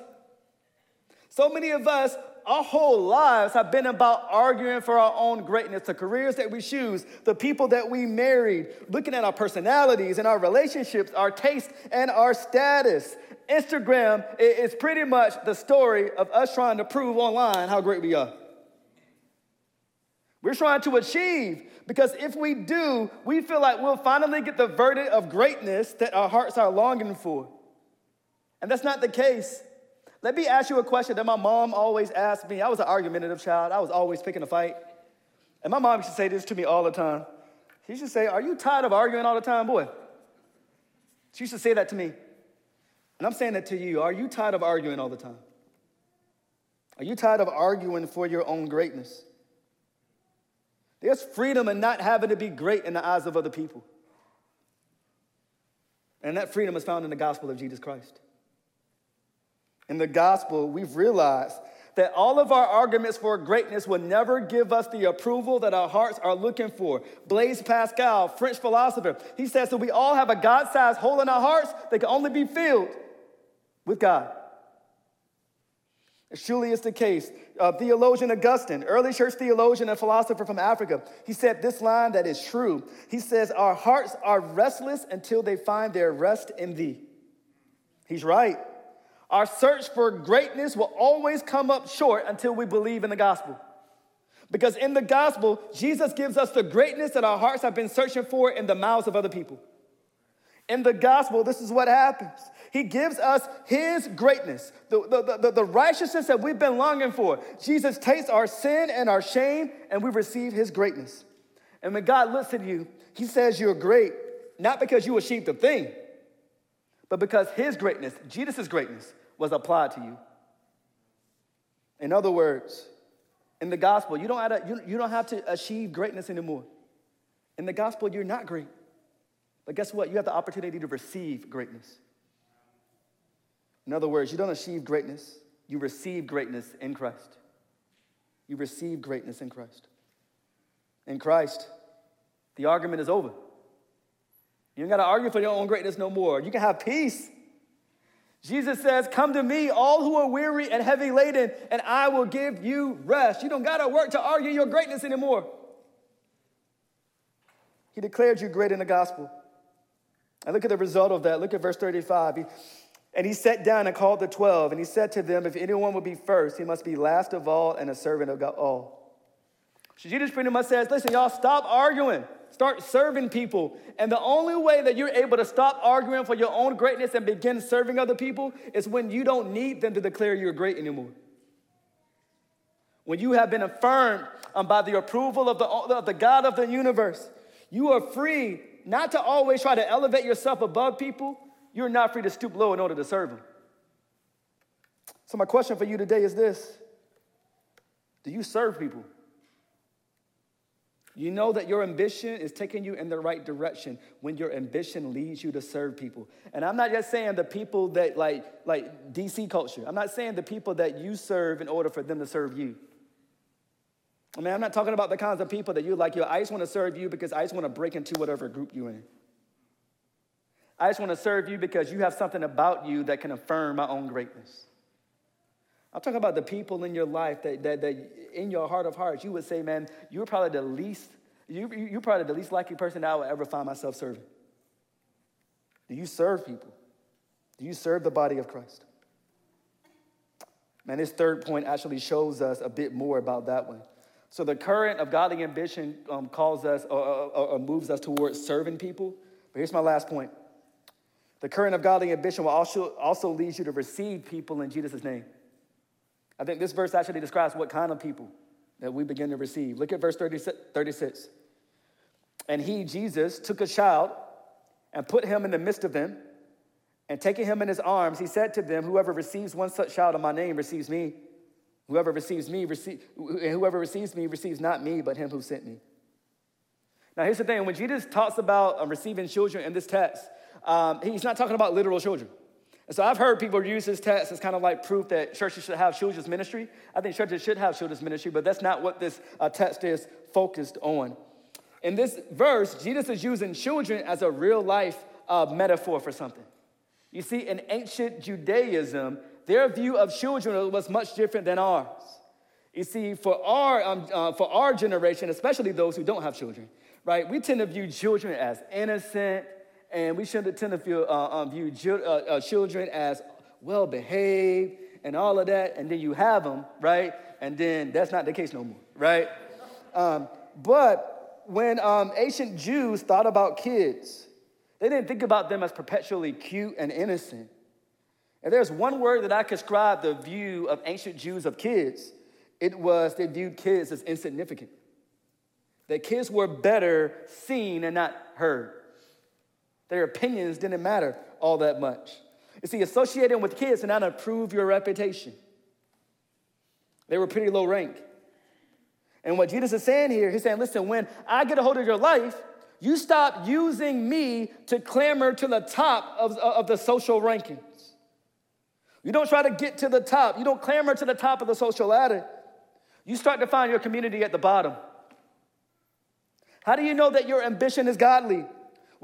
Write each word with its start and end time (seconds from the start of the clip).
So 1.28 1.48
many 1.48 1.70
of 1.70 1.88
us, 1.88 2.14
our 2.46 2.62
whole 2.62 3.02
lives 3.02 3.54
have 3.54 3.72
been 3.72 3.86
about 3.86 4.26
arguing 4.30 4.82
for 4.82 4.98
our 4.98 5.14
own 5.16 5.44
greatness, 5.44 5.82
the 5.86 5.94
careers 5.94 6.36
that 6.36 6.50
we 6.50 6.60
choose, 6.60 7.06
the 7.24 7.34
people 7.34 7.68
that 7.68 7.88
we 7.90 8.06
married, 8.06 8.68
looking 8.88 9.14
at 9.14 9.24
our 9.24 9.32
personalities 9.32 10.18
and 10.18 10.28
our 10.28 10.38
relationships, 10.38 11.10
our 11.16 11.30
taste 11.30 11.70
and 11.90 12.10
our 12.10 12.34
status. 12.34 13.16
Instagram 13.48 14.24
is 14.38 14.74
pretty 14.74 15.04
much 15.04 15.34
the 15.44 15.54
story 15.54 16.10
of 16.12 16.30
us 16.30 16.54
trying 16.54 16.76
to 16.78 16.84
prove 16.84 17.16
online 17.16 17.68
how 17.68 17.80
great 17.80 18.02
we 18.02 18.14
are. 18.14 18.32
We're 20.44 20.54
trying 20.54 20.82
to 20.82 20.96
achieve 20.96 21.62
because 21.86 22.12
if 22.16 22.36
we 22.36 22.52
do, 22.52 23.10
we 23.24 23.40
feel 23.40 23.62
like 23.62 23.80
we'll 23.80 23.96
finally 23.96 24.42
get 24.42 24.58
the 24.58 24.66
verdict 24.66 25.08
of 25.08 25.30
greatness 25.30 25.94
that 25.94 26.12
our 26.12 26.28
hearts 26.28 26.58
are 26.58 26.70
longing 26.70 27.14
for. 27.14 27.48
And 28.60 28.70
that's 28.70 28.84
not 28.84 29.00
the 29.00 29.08
case. 29.08 29.62
Let 30.20 30.34
me 30.34 30.46
ask 30.46 30.68
you 30.68 30.78
a 30.78 30.84
question 30.84 31.16
that 31.16 31.24
my 31.24 31.36
mom 31.36 31.72
always 31.72 32.10
asked 32.10 32.46
me. 32.50 32.60
I 32.60 32.68
was 32.68 32.78
an 32.78 32.84
argumentative 32.84 33.42
child, 33.42 33.72
I 33.72 33.80
was 33.80 33.90
always 33.90 34.20
picking 34.20 34.42
a 34.42 34.46
fight. 34.46 34.76
And 35.62 35.70
my 35.70 35.78
mom 35.78 36.00
used 36.00 36.10
to 36.10 36.14
say 36.14 36.28
this 36.28 36.44
to 36.44 36.54
me 36.54 36.64
all 36.64 36.84
the 36.84 36.90
time. 36.90 37.24
She 37.86 37.92
used 37.94 38.04
to 38.04 38.10
say, 38.10 38.26
Are 38.26 38.42
you 38.42 38.54
tired 38.54 38.84
of 38.84 38.92
arguing 38.92 39.24
all 39.24 39.34
the 39.34 39.40
time, 39.40 39.66
boy? 39.66 39.88
She 41.32 41.44
used 41.44 41.54
to 41.54 41.58
say 41.58 41.72
that 41.72 41.88
to 41.88 41.94
me. 41.94 42.12
And 43.18 43.26
I'm 43.26 43.32
saying 43.32 43.54
that 43.54 43.64
to 43.66 43.78
you. 43.78 44.02
Are 44.02 44.12
you 44.12 44.28
tired 44.28 44.52
of 44.52 44.62
arguing 44.62 45.00
all 45.00 45.08
the 45.08 45.16
time? 45.16 45.38
Are 46.98 47.04
you 47.04 47.16
tired 47.16 47.40
of 47.40 47.48
arguing 47.48 48.06
for 48.06 48.26
your 48.26 48.46
own 48.46 48.66
greatness? 48.66 49.24
There's 51.04 51.22
freedom 51.22 51.68
in 51.68 51.80
not 51.80 52.00
having 52.00 52.30
to 52.30 52.36
be 52.36 52.48
great 52.48 52.86
in 52.86 52.94
the 52.94 53.06
eyes 53.06 53.26
of 53.26 53.36
other 53.36 53.50
people. 53.50 53.84
And 56.22 56.38
that 56.38 56.54
freedom 56.54 56.74
is 56.76 56.82
found 56.82 57.04
in 57.04 57.10
the 57.10 57.16
gospel 57.16 57.50
of 57.50 57.58
Jesus 57.58 57.78
Christ. 57.78 58.20
In 59.90 59.98
the 59.98 60.06
gospel, 60.06 60.66
we've 60.66 60.96
realized 60.96 61.56
that 61.96 62.14
all 62.14 62.40
of 62.40 62.52
our 62.52 62.66
arguments 62.66 63.18
for 63.18 63.36
greatness 63.36 63.86
will 63.86 64.00
never 64.00 64.40
give 64.40 64.72
us 64.72 64.88
the 64.88 65.04
approval 65.04 65.60
that 65.60 65.74
our 65.74 65.90
hearts 65.90 66.18
are 66.22 66.34
looking 66.34 66.70
for. 66.70 67.02
Blaise 67.28 67.60
Pascal, 67.60 68.26
French 68.28 68.56
philosopher, 68.56 69.18
he 69.36 69.46
says 69.46 69.68
that 69.68 69.76
we 69.76 69.90
all 69.90 70.14
have 70.14 70.30
a 70.30 70.36
God 70.36 70.72
sized 70.72 71.00
hole 71.00 71.20
in 71.20 71.28
our 71.28 71.42
hearts 71.42 71.74
that 71.90 71.98
can 71.98 72.08
only 72.08 72.30
be 72.30 72.46
filled 72.46 72.88
with 73.84 73.98
God. 73.98 74.32
It 76.30 76.38
surely 76.38 76.72
is 76.72 76.80
the 76.80 76.92
case. 76.92 77.30
Uh, 77.60 77.72
theologian 77.72 78.30
Augustine, 78.30 78.82
early 78.84 79.12
church 79.12 79.34
theologian 79.34 79.88
and 79.88 79.98
philosopher 79.98 80.44
from 80.44 80.58
Africa, 80.58 81.02
he 81.26 81.32
said 81.32 81.62
this 81.62 81.80
line 81.80 82.12
that 82.12 82.26
is 82.26 82.42
true. 82.42 82.82
He 83.08 83.20
says, 83.20 83.50
Our 83.50 83.74
hearts 83.74 84.16
are 84.24 84.40
restless 84.40 85.06
until 85.10 85.42
they 85.42 85.56
find 85.56 85.92
their 85.92 86.12
rest 86.12 86.50
in 86.58 86.74
thee. 86.74 87.00
He's 88.06 88.24
right. 88.24 88.58
Our 89.30 89.46
search 89.46 89.88
for 89.90 90.10
greatness 90.10 90.76
will 90.76 90.92
always 90.98 91.42
come 91.42 91.70
up 91.70 91.88
short 91.88 92.24
until 92.26 92.54
we 92.54 92.66
believe 92.66 93.04
in 93.04 93.10
the 93.10 93.16
gospel. 93.16 93.58
Because 94.50 94.76
in 94.76 94.94
the 94.94 95.02
gospel, 95.02 95.60
Jesus 95.74 96.12
gives 96.12 96.36
us 96.36 96.50
the 96.50 96.62
greatness 96.62 97.12
that 97.12 97.24
our 97.24 97.38
hearts 97.38 97.62
have 97.62 97.74
been 97.74 97.88
searching 97.88 98.24
for 98.24 98.50
in 98.50 98.66
the 98.66 98.74
mouths 98.74 99.08
of 99.08 99.16
other 99.16 99.28
people. 99.28 99.58
In 100.68 100.82
the 100.82 100.94
gospel, 100.94 101.44
this 101.44 101.60
is 101.60 101.70
what 101.70 101.88
happens. 101.88 102.38
He 102.70 102.84
gives 102.84 103.18
us 103.18 103.46
His 103.66 104.08
greatness, 104.08 104.72
the, 104.88 105.06
the, 105.08 105.38
the, 105.38 105.50
the, 105.52 105.64
righteousness 105.64 106.26
that 106.26 106.40
we've 106.40 106.58
been 106.58 106.78
longing 106.78 107.12
for. 107.12 107.38
Jesus 107.62 107.98
takes 107.98 108.28
our 108.28 108.46
sin 108.46 108.88
and 108.90 109.08
our 109.08 109.20
shame, 109.20 109.70
and 109.90 110.02
we 110.02 110.10
receive 110.10 110.52
His 110.52 110.70
greatness. 110.70 111.24
And 111.82 111.92
when 111.92 112.04
God 112.04 112.32
looks 112.32 112.54
at 112.54 112.64
you, 112.64 112.88
He 113.14 113.26
says 113.26 113.60
you're 113.60 113.74
great, 113.74 114.12
not 114.58 114.80
because 114.80 115.06
you 115.06 115.18
achieved 115.18 115.48
a 115.48 115.54
thing, 115.54 115.92
but 117.10 117.20
because 117.20 117.48
His 117.50 117.76
greatness, 117.76 118.14
Jesus' 118.28 118.66
greatness, 118.66 119.12
was 119.36 119.52
applied 119.52 119.90
to 119.92 120.00
you. 120.00 120.18
In 122.00 122.12
other 122.12 122.30
words, 122.30 122.88
in 123.60 123.68
the 123.70 123.76
gospel, 123.76 124.16
you 124.16 124.28
don't, 124.28 124.48
to, 124.48 124.62
you, 124.66 124.80
you 124.86 124.98
don't 124.98 125.10
have 125.10 125.26
to 125.26 125.52
achieve 125.52 125.92
greatness 125.92 126.30
anymore. 126.30 126.64
In 127.58 127.66
the 127.66 127.72
gospel, 127.72 128.10
you're 128.10 128.24
not 128.24 128.46
great. 128.46 128.66
But 129.66 129.74
guess 129.74 129.94
what? 129.94 130.10
You 130.10 130.16
have 130.16 130.24
the 130.24 130.34
opportunity 130.34 130.78
to 130.78 130.86
receive 130.86 131.48
greatness. 131.48 131.98
In 133.86 133.92
other 133.92 134.08
words, 134.08 134.32
you 134.32 134.38
don't 134.38 134.50
achieve 134.50 134.84
greatness, 134.84 135.38
you 135.68 135.78
receive 135.78 136.26
greatness 136.26 136.74
in 136.80 136.94
Christ. 136.94 137.36
You 138.46 138.56
receive 138.56 139.00
greatness 139.00 139.40
in 139.40 139.48
Christ. 139.48 139.88
In 141.06 141.18
Christ, 141.18 141.66
the 142.56 142.66
argument 142.66 143.00
is 143.00 143.08
over. 143.08 143.30
You 144.76 144.82
don't 144.82 144.88
got 144.88 144.96
to 144.98 145.04
argue 145.04 145.30
for 145.30 145.40
your 145.40 145.50
own 145.50 145.66
greatness 145.66 145.96
no 145.96 146.10
more. 146.10 146.40
You 146.40 146.50
can 146.50 146.60
have 146.60 146.80
peace. 146.80 147.30
Jesus 148.42 148.82
says, 148.82 149.08
Come 149.10 149.32
to 149.32 149.42
me, 149.42 149.70
all 149.70 150.02
who 150.02 150.16
are 150.16 150.28
weary 150.28 150.70
and 150.70 150.82
heavy 150.82 151.10
laden, 151.10 151.52
and 151.70 151.80
I 151.82 152.08
will 152.08 152.26
give 152.26 152.62
you 152.62 152.98
rest. 153.04 153.42
You 153.42 153.48
don't 153.48 153.62
got 153.62 153.78
to 153.78 153.88
work 153.88 154.10
to 154.10 154.20
argue 154.20 154.50
your 154.50 154.66
greatness 154.66 155.04
anymore. 155.04 155.46
He 157.94 158.00
declared 158.00 158.40
you 158.40 158.48
great 158.48 158.72
in 158.72 158.78
the 158.78 158.84
gospel. 158.84 159.30
And 160.44 160.54
look 160.54 160.64
at 160.64 160.68
the 160.68 160.76
result 160.76 161.12
of 161.12 161.22
that. 161.22 161.40
Look 161.40 161.54
at 161.54 161.62
verse 161.62 161.76
35. 161.76 162.36
He, 162.36 162.44
and 163.14 163.26
he 163.26 163.32
sat 163.32 163.64
down 163.64 163.86
and 163.86 163.94
called 163.94 164.20
the 164.20 164.26
twelve, 164.26 164.72
and 164.72 164.78
he 164.78 164.84
said 164.84 165.12
to 165.12 165.22
them, 165.22 165.46
If 165.46 165.56
anyone 165.56 165.94
would 165.94 166.04
be 166.04 166.16
first, 166.16 166.58
he 166.58 166.64
must 166.64 166.84
be 166.84 166.96
last 166.96 167.32
of 167.32 167.46
all 167.46 167.74
and 167.74 167.88
a 167.88 167.94
servant 167.94 168.30
of 168.30 168.40
God 168.40 168.54
all. 168.56 169.04
So 169.96 170.08
Jesus 170.08 170.30
pretty 170.30 170.50
much 170.50 170.66
says, 170.66 170.90
Listen, 170.90 171.12
y'all, 171.12 171.30
stop 171.30 171.64
arguing. 171.66 172.24
Start 172.50 172.82
serving 172.82 173.30
people. 173.30 173.76
And 173.98 174.10
the 174.10 174.20
only 174.20 174.54
way 174.54 174.82
that 174.82 174.96
you're 174.96 175.08
able 175.08 175.36
to 175.36 175.44
stop 175.44 175.80
arguing 175.82 176.24
for 176.24 176.34
your 176.34 176.52
own 176.52 176.76
greatness 176.76 177.14
and 177.14 177.26
begin 177.26 177.60
serving 177.60 177.98
other 177.98 178.14
people 178.14 178.52
is 178.72 178.86
when 178.86 179.10
you 179.10 179.24
don't 179.24 179.52
need 179.52 179.80
them 179.80 179.94
to 179.94 180.00
declare 180.00 180.34
you're 180.34 180.52
great 180.52 180.78
anymore. 180.78 181.08
When 183.04 183.18
you 183.18 183.32
have 183.32 183.50
been 183.50 183.62
affirmed 183.62 184.26
um, 184.54 184.66
by 184.66 184.82
the 184.82 184.96
approval 184.96 185.48
of 185.48 185.58
the, 185.58 185.64
of 185.66 186.06
the 186.06 186.14
God 186.14 186.44
of 186.46 186.56
the 186.56 186.66
universe, 186.66 187.28
you 187.70 187.90
are 187.90 188.00
free 188.00 188.60
not 188.84 189.12
to 189.12 189.20
always 189.20 189.62
try 189.62 189.74
to 189.74 189.88
elevate 189.88 190.24
yourself 190.24 190.60
above 190.60 190.98
people. 190.98 191.38
You're 191.72 191.88
not 191.88 192.12
free 192.12 192.22
to 192.22 192.30
stoop 192.30 192.54
low 192.54 192.72
in 192.72 192.80
order 192.80 192.94
to 192.94 193.04
serve 193.04 193.30
them. 193.30 193.40
So, 195.26 195.38
my 195.38 195.44
question 195.44 195.76
for 195.76 195.84
you 195.84 195.96
today 195.96 196.22
is 196.22 196.34
this 196.34 196.78
Do 198.22 198.30
you 198.30 198.42
serve 198.42 198.78
people? 198.78 199.04
You 201.16 201.30
know 201.30 201.52
that 201.52 201.68
your 201.68 201.84
ambition 201.84 202.40
is 202.40 202.50
taking 202.50 202.84
you 202.84 202.94
in 202.94 203.08
the 203.08 203.18
right 203.20 203.44
direction 203.44 203.98
when 204.20 204.36
your 204.36 204.52
ambition 204.52 205.12
leads 205.12 205.44
you 205.44 205.52
to 205.52 205.62
serve 205.62 205.96
people. 205.96 206.28
And 206.52 206.64
I'm 206.64 206.76
not 206.76 206.90
just 206.90 207.08
saying 207.08 207.36
the 207.36 207.44
people 207.44 207.88
that 207.90 208.16
like 208.16 208.44
like 208.66 209.12
DC 209.12 209.48
culture. 209.48 209.84
I'm 209.86 209.94
not 209.94 210.10
saying 210.10 210.34
the 210.34 210.42
people 210.42 210.74
that 210.74 210.98
you 210.98 211.14
serve 211.14 211.60
in 211.60 211.68
order 211.68 211.88
for 211.88 212.02
them 212.02 212.18
to 212.18 212.26
serve 212.26 212.58
you. 212.58 212.74
I 214.36 214.40
mean, 214.40 214.52
I'm 214.52 214.60
not 214.60 214.72
talking 214.72 214.94
about 214.94 215.10
the 215.10 215.16
kinds 215.16 215.40
of 215.40 215.48
people 215.48 215.74
that 215.74 215.84
you 215.84 215.94
like, 215.94 216.16
yo, 216.16 216.24
I 216.24 216.40
just 216.40 216.50
want 216.50 216.62
to 216.62 216.66
serve 216.66 216.96
you 216.96 217.08
because 217.08 217.32
I 217.32 217.42
just 217.42 217.54
want 217.54 217.64
to 217.64 217.68
break 217.68 217.94
into 217.94 218.18
whatever 218.18 218.48
group 218.48 218.72
you're 218.74 218.90
in. 218.90 219.02
I 220.78 220.88
just 220.88 220.98
want 220.98 221.10
to 221.10 221.16
serve 221.16 221.48
you 221.48 221.56
because 221.56 221.92
you 221.92 222.00
have 222.00 222.14
something 222.14 222.42
about 222.42 222.86
you 222.86 223.04
that 223.04 223.20
can 223.20 223.30
affirm 223.30 223.76
my 223.76 223.86
own 223.86 224.08
greatness. 224.08 224.66
I'm 225.92 226.00
talking 226.00 226.16
about 226.16 226.34
the 226.34 226.42
people 226.42 226.82
in 226.82 226.94
your 226.94 227.06
life 227.06 227.42
that, 227.44 227.62
that, 227.62 227.80
that 227.80 228.10
in 228.34 228.50
your 228.50 228.68
heart 228.68 228.86
of 228.86 228.96
hearts, 228.96 229.22
you 229.22 229.30
would 229.30 229.44
say, 229.44 229.62
man, 229.62 229.86
you're 230.10 230.26
probably 230.26 230.50
the 230.50 230.66
least, 230.66 231.12
you, 231.48 231.70
you're 231.72 232.00
probably 232.00 232.24
the 232.24 232.32
least 232.32 232.50
likely 232.50 232.74
person 232.74 233.02
that 233.02 233.10
I 233.10 233.14
would 233.14 233.28
ever 233.28 233.44
find 233.44 233.66
myself 233.66 233.94
serving. 233.94 234.22
Do 235.88 235.94
you 235.94 236.06
serve 236.06 236.44
people? 236.44 236.74
Do 237.58 237.64
you 237.64 237.74
serve 237.74 238.02
the 238.02 238.10
body 238.10 238.38
of 238.38 238.48
Christ? 238.48 238.84
Man, 240.84 240.98
this 240.98 241.12
third 241.12 241.44
point 241.44 241.66
actually 241.66 242.00
shows 242.00 242.42
us 242.42 242.60
a 242.60 242.68
bit 242.68 242.92
more 242.92 243.18
about 243.18 243.46
that 243.46 243.68
one. 243.68 243.82
So 244.34 244.42
the 244.42 244.56
current 244.56 244.98
of 244.98 245.12
godly 245.12 245.44
ambition 245.44 245.94
um, 246.10 246.28
calls 246.28 246.64
us 246.64 246.84
or, 246.90 246.98
or, 246.98 247.50
or 247.50 247.58
moves 247.60 247.88
us 247.88 248.00
towards 248.00 248.44
serving 248.44 248.78
people. 248.78 249.14
But 249.52 249.60
here's 249.60 249.72
my 249.72 249.78
last 249.78 250.08
point. 250.08 250.28
The 251.38 251.48
current 251.48 251.72
of 251.72 251.82
godly 251.82 252.10
ambition 252.10 252.42
will 252.42 252.50
also, 252.50 252.96
also 252.96 253.30
lead 253.30 253.56
you 253.56 253.64
to 253.64 253.70
receive 253.70 254.24
people 254.24 254.62
in 254.62 254.70
Jesus' 254.70 255.04
name. 255.04 255.24
I 256.36 256.42
think 256.42 256.58
this 256.58 256.72
verse 256.72 256.96
actually 256.96 257.20
describes 257.20 257.54
what 257.54 257.68
kind 257.68 257.92
of 257.92 258.00
people 258.00 258.28
that 258.80 258.92
we 258.92 259.04
begin 259.04 259.30
to 259.30 259.36
receive. 259.36 259.78
Look 259.78 259.92
at 259.92 260.00
verse 260.00 260.16
36. 260.16 261.28
And 262.48 262.60
he, 262.60 262.82
Jesus, 262.82 263.38
took 263.38 263.60
a 263.60 263.68
child 263.68 264.10
and 264.92 265.06
put 265.06 265.24
him 265.24 265.44
in 265.44 265.52
the 265.52 265.60
midst 265.60 265.84
of 265.84 265.92
them. 265.92 266.16
And 267.08 267.20
taking 267.20 267.46
him 267.46 267.62
in 267.62 267.68
his 267.68 267.78
arms, 267.78 268.18
he 268.18 268.26
said 268.26 268.52
to 268.54 268.62
them, 268.62 268.82
Whoever 268.82 269.12
receives 269.12 269.54
one 269.54 269.70
such 269.70 269.94
child 269.94 270.16
in 270.16 270.20
my 270.20 270.32
name 270.32 270.56
receives 270.56 270.90
me. 270.90 271.12
Whoever 271.88 272.12
receives 272.12 272.48
me, 272.48 272.64
receive, 272.64 273.04
whoever 273.16 273.78
receives 273.78 274.16
me 274.16 274.26
receives 274.26 274.60
not 274.60 274.82
me, 274.82 275.02
but 275.02 275.16
him 275.16 275.28
who 275.30 275.42
sent 275.42 275.66
me. 275.66 275.76
Now, 277.16 277.24
here's 277.24 277.38
the 277.38 277.44
thing 277.44 277.64
when 277.64 277.74
Jesus 277.74 278.06
talks 278.10 278.38
about 278.38 278.80
um, 278.80 278.88
receiving 278.88 279.28
children 279.28 279.64
in 279.64 279.72
this 279.72 279.86
text, 279.86 280.24
um, 280.64 281.00
he's 281.02 281.22
not 281.22 281.36
talking 281.36 281.54
about 281.54 281.74
literal 281.74 282.00
children. 282.00 282.28
And 282.86 282.94
so 282.94 283.02
I've 283.02 283.16
heard 283.16 283.38
people 283.38 283.64
use 283.64 283.84
this 283.84 284.00
text 284.00 284.32
as 284.32 284.40
kind 284.40 284.54
of 284.54 284.62
like 284.62 284.86
proof 284.86 285.08
that 285.08 285.34
churches 285.34 285.64
should 285.64 285.76
have 285.76 285.98
children's 285.98 286.28
ministry. 286.28 286.68
I 286.94 287.00
think 287.00 287.16
churches 287.16 287.42
should 287.42 287.56
have 287.56 287.78
children's 287.78 288.02
ministry, 288.02 288.30
but 288.30 288.44
that's 288.44 288.60
not 288.60 288.82
what 288.82 289.00
this 289.00 289.20
uh, 289.40 289.48
text 289.48 289.84
is 289.84 290.06
focused 290.32 290.76
on. 290.82 291.16
In 291.82 291.94
this 291.94 292.18
verse, 292.32 292.82
Jesus 292.82 293.08
is 293.08 293.22
using 293.22 293.54
children 293.54 294.02
as 294.06 294.22
a 294.22 294.30
real 294.30 294.62
life 294.62 295.04
uh, 295.28 295.46
metaphor 295.50 296.00
for 296.00 296.12
something. 296.12 296.44
You 297.10 297.22
see, 297.22 297.46
in 297.46 297.62
ancient 297.68 298.20
Judaism, 298.20 299.18
their 299.46 299.68
view 299.68 299.96
of 299.96 300.14
children 300.14 300.70
was 300.70 300.88
much 300.88 301.14
different 301.14 301.46
than 301.46 301.58
ours. 301.58 301.86
You 302.72 302.84
see, 302.84 303.14
for 303.14 303.44
our, 303.44 303.82
um, 303.84 304.06
uh, 304.12 304.32
for 304.32 304.52
our 304.52 304.74
generation, 304.74 305.30
especially 305.30 305.72
those 305.72 305.96
who 305.96 306.02
don't 306.02 306.22
have 306.22 306.36
children, 306.36 306.68
right, 307.04 307.28
we 307.28 307.38
tend 307.40 307.60
to 307.60 307.66
view 307.66 307.86
children 307.88 308.34
as 308.34 308.62
innocent, 308.72 309.46
and 309.92 310.16
we 310.16 310.24
shouldn't 310.24 310.56
tend 310.56 310.72
to 310.72 310.78
feel, 310.78 311.06
uh, 311.08 311.42
um, 311.42 311.50
view 311.50 311.72
uh, 311.86 312.08
uh, 312.08 312.40
children 312.40 312.88
as 312.88 313.22
well 313.60 313.86
behaved 313.86 314.72
and 315.04 315.14
all 315.14 315.38
of 315.38 315.46
that, 315.46 315.76
and 315.76 315.88
then 315.90 316.00
you 316.00 316.14
have 316.14 316.44
them, 316.44 316.64
right? 316.80 317.12
And 317.40 317.56
then 317.56 317.92
that's 317.92 318.10
not 318.10 318.24
the 318.24 318.32
case 318.32 318.52
no 318.52 318.64
more, 318.64 318.80
right? 318.96 319.28
Um, 319.94 320.28
but 320.62 321.42
when 321.46 321.78
um, 321.78 322.10
ancient 322.16 322.56
Jews 322.56 323.02
thought 323.02 323.26
about 323.26 323.58
kids, 323.58 324.26
they 324.80 324.88
didn't 324.88 325.06
think 325.06 325.22
about 325.22 325.48
them 325.48 325.62
as 325.62 325.70
perpetually 325.70 326.32
cute 326.32 326.74
and 326.78 326.90
innocent. 326.90 327.50
And 328.44 328.52
there's 328.52 328.70
one 328.70 329.00
word 329.00 329.24
that 329.24 329.32
I 329.32 329.42
could 329.42 329.58
describe 329.58 330.02
the 330.02 330.14
view 330.14 330.68
of 330.68 330.82
ancient 330.84 331.16
Jews 331.16 331.46
of 331.46 331.56
kids, 331.56 332.12
it 332.60 332.78
was 332.78 333.14
they 333.14 333.26
viewed 333.26 333.56
kids 333.56 333.90
as 333.90 334.02
insignificant. 334.02 334.70
That 335.88 336.02
kids 336.02 336.30
were 336.30 336.46
better 336.46 337.12
seen 337.26 337.84
and 337.84 337.94
not 337.94 338.14
heard. 338.36 338.72
Their 339.88 340.04
opinions 340.04 340.58
didn't 340.58 340.82
matter 340.82 341.16
all 341.40 341.58
that 341.58 341.80
much. 341.80 342.12
You 342.62 342.68
see, 342.68 342.82
associating 342.82 343.40
with 343.40 343.56
kids 343.56 343.80
did 343.80 343.88
not 343.88 344.02
improve 344.02 344.52
your 344.52 344.66
reputation. 344.66 345.32
They 347.08 347.18
were 347.18 347.26
pretty 347.26 347.50
low 347.50 347.64
rank. 347.64 347.96
And 349.24 349.38
what 349.38 349.48
Jesus 349.48 349.72
is 349.72 349.82
saying 349.82 350.10
here, 350.10 350.30
he's 350.30 350.42
saying, 350.42 350.58
listen, 350.58 350.86
when 350.86 351.08
I 351.26 351.44
get 351.44 351.58
a 351.58 351.62
hold 351.62 351.76
of 351.76 351.86
your 351.86 351.96
life, 351.96 352.36
you 352.80 352.96
stop 352.96 353.46
using 353.48 354.08
me 354.08 354.52
to 354.66 354.80
clamber 354.80 355.32
to 355.32 355.46
the 355.46 355.60
top 355.60 356.16
of, 356.18 356.36
of 356.36 356.66
the 356.66 356.76
social 356.76 357.20
rankings. 357.20 357.93
You 359.04 359.12
don't 359.12 359.28
try 359.28 359.42
to 359.42 359.50
get 359.50 359.78
to 359.78 359.88
the 359.88 360.00
top. 360.00 360.38
You 360.38 360.44
don't 360.44 360.60
clamber 360.60 360.94
to 360.94 361.04
the 361.04 361.14
top 361.14 361.40
of 361.40 361.46
the 361.46 361.54
social 361.54 361.86
ladder. 361.88 362.24
You 363.04 363.16
start 363.16 363.38
to 363.40 363.46
find 363.46 363.70
your 363.70 363.78
community 363.78 364.24
at 364.24 364.32
the 364.32 364.38
bottom. 364.38 364.72
How 366.64 366.74
do 366.74 366.82
you 366.82 366.94
know 366.94 367.10
that 367.10 367.28
your 367.28 367.44
ambition 367.44 367.86
is 367.86 367.96
godly? 367.96 368.44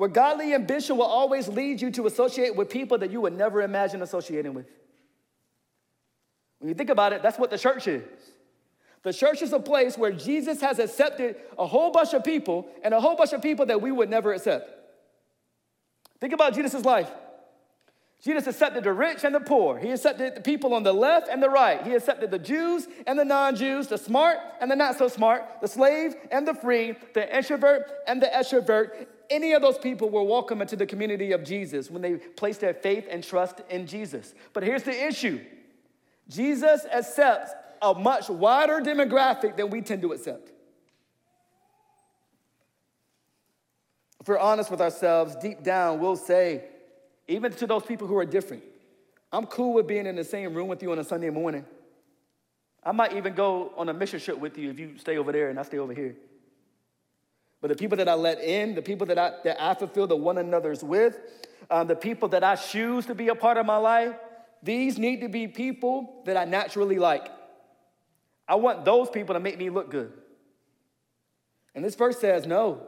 where 0.00 0.08
godly 0.08 0.54
ambition 0.54 0.96
will 0.96 1.04
always 1.04 1.46
lead 1.46 1.78
you 1.82 1.90
to 1.90 2.06
associate 2.06 2.56
with 2.56 2.70
people 2.70 2.96
that 2.96 3.10
you 3.10 3.20
would 3.20 3.36
never 3.36 3.60
imagine 3.60 4.00
associating 4.00 4.54
with. 4.54 4.64
When 6.58 6.70
you 6.70 6.74
think 6.74 6.88
about 6.88 7.12
it, 7.12 7.22
that's 7.22 7.38
what 7.38 7.50
the 7.50 7.58
church 7.58 7.86
is. 7.86 8.02
The 9.02 9.12
church 9.12 9.42
is 9.42 9.52
a 9.52 9.58
place 9.58 9.98
where 9.98 10.10
Jesus 10.10 10.62
has 10.62 10.78
accepted 10.78 11.36
a 11.58 11.66
whole 11.66 11.90
bunch 11.90 12.14
of 12.14 12.24
people 12.24 12.66
and 12.82 12.94
a 12.94 13.00
whole 13.00 13.14
bunch 13.14 13.34
of 13.34 13.42
people 13.42 13.66
that 13.66 13.82
we 13.82 13.92
would 13.92 14.08
never 14.08 14.32
accept. 14.32 14.70
Think 16.18 16.32
about 16.32 16.54
Jesus' 16.54 16.82
life. 16.82 17.10
Jesus 18.22 18.46
accepted 18.46 18.84
the 18.84 18.92
rich 18.92 19.24
and 19.24 19.34
the 19.34 19.40
poor. 19.40 19.78
He 19.78 19.90
accepted 19.90 20.34
the 20.34 20.40
people 20.42 20.74
on 20.74 20.82
the 20.82 20.92
left 20.92 21.28
and 21.28 21.42
the 21.42 21.48
right. 21.48 21.82
He 21.86 21.94
accepted 21.94 22.30
the 22.30 22.38
Jews 22.38 22.86
and 23.06 23.18
the 23.18 23.24
non 23.24 23.56
Jews, 23.56 23.86
the 23.86 23.96
smart 23.96 24.38
and 24.60 24.70
the 24.70 24.76
not 24.76 24.98
so 24.98 25.08
smart, 25.08 25.44
the 25.62 25.68
slave 25.68 26.14
and 26.30 26.46
the 26.46 26.54
free, 26.54 26.96
the 27.14 27.34
introvert 27.34 27.90
and 28.06 28.20
the 28.20 28.26
extrovert 28.26 29.06
any 29.30 29.52
of 29.52 29.62
those 29.62 29.78
people 29.78 30.10
were 30.10 30.24
welcome 30.24 30.60
into 30.60 30.74
the 30.74 30.86
community 30.86 31.30
of 31.32 31.44
Jesus 31.44 31.90
when 31.90 32.02
they 32.02 32.16
placed 32.16 32.60
their 32.60 32.74
faith 32.74 33.06
and 33.08 33.22
trust 33.22 33.62
in 33.70 33.86
Jesus. 33.86 34.34
But 34.52 34.64
here's 34.64 34.82
the 34.82 35.06
issue 35.06 35.40
Jesus 36.28 36.84
accepts 36.92 37.52
a 37.80 37.94
much 37.94 38.28
wider 38.28 38.80
demographic 38.80 39.56
than 39.56 39.70
we 39.70 39.80
tend 39.80 40.02
to 40.02 40.12
accept. 40.12 40.50
If 44.20 44.28
we're 44.28 44.38
honest 44.38 44.70
with 44.70 44.82
ourselves, 44.82 45.34
deep 45.36 45.62
down, 45.62 45.98
we'll 45.98 46.16
say, 46.16 46.64
even 47.30 47.52
to 47.52 47.66
those 47.66 47.84
people 47.84 48.06
who 48.06 48.16
are 48.16 48.24
different, 48.24 48.62
I'm 49.32 49.46
cool 49.46 49.74
with 49.74 49.86
being 49.86 50.06
in 50.06 50.16
the 50.16 50.24
same 50.24 50.52
room 50.52 50.68
with 50.68 50.82
you 50.82 50.90
on 50.90 50.98
a 50.98 51.04
Sunday 51.04 51.30
morning. 51.30 51.64
I 52.82 52.92
might 52.92 53.12
even 53.12 53.34
go 53.34 53.72
on 53.76 53.88
a 53.88 53.94
mission 53.94 54.18
trip 54.18 54.38
with 54.38 54.58
you 54.58 54.70
if 54.70 54.78
you 54.78 54.98
stay 54.98 55.16
over 55.16 55.30
there 55.30 55.48
and 55.48 55.58
I 55.58 55.62
stay 55.62 55.78
over 55.78 55.94
here. 55.94 56.16
But 57.60 57.68
the 57.68 57.76
people 57.76 57.96
that 57.98 58.08
I 58.08 58.14
let 58.14 58.40
in, 58.40 58.74
the 58.74 58.82
people 58.82 59.06
that 59.08 59.18
I, 59.18 59.32
that 59.44 59.62
I 59.62 59.74
fulfill 59.74 60.06
the 60.06 60.16
one 60.16 60.38
another's 60.38 60.82
with, 60.82 61.18
um, 61.70 61.86
the 61.86 61.94
people 61.94 62.28
that 62.30 62.42
I 62.42 62.56
choose 62.56 63.06
to 63.06 63.14
be 63.14 63.28
a 63.28 63.34
part 63.34 63.58
of 63.58 63.66
my 63.66 63.76
life, 63.76 64.14
these 64.62 64.98
need 64.98 65.20
to 65.20 65.28
be 65.28 65.46
people 65.46 66.22
that 66.24 66.36
I 66.36 66.46
naturally 66.46 66.98
like. 66.98 67.30
I 68.48 68.56
want 68.56 68.84
those 68.84 69.08
people 69.08 69.34
to 69.34 69.40
make 69.40 69.58
me 69.58 69.70
look 69.70 69.90
good. 69.90 70.12
And 71.74 71.84
this 71.84 71.94
verse 71.94 72.18
says, 72.18 72.46
no, 72.46 72.82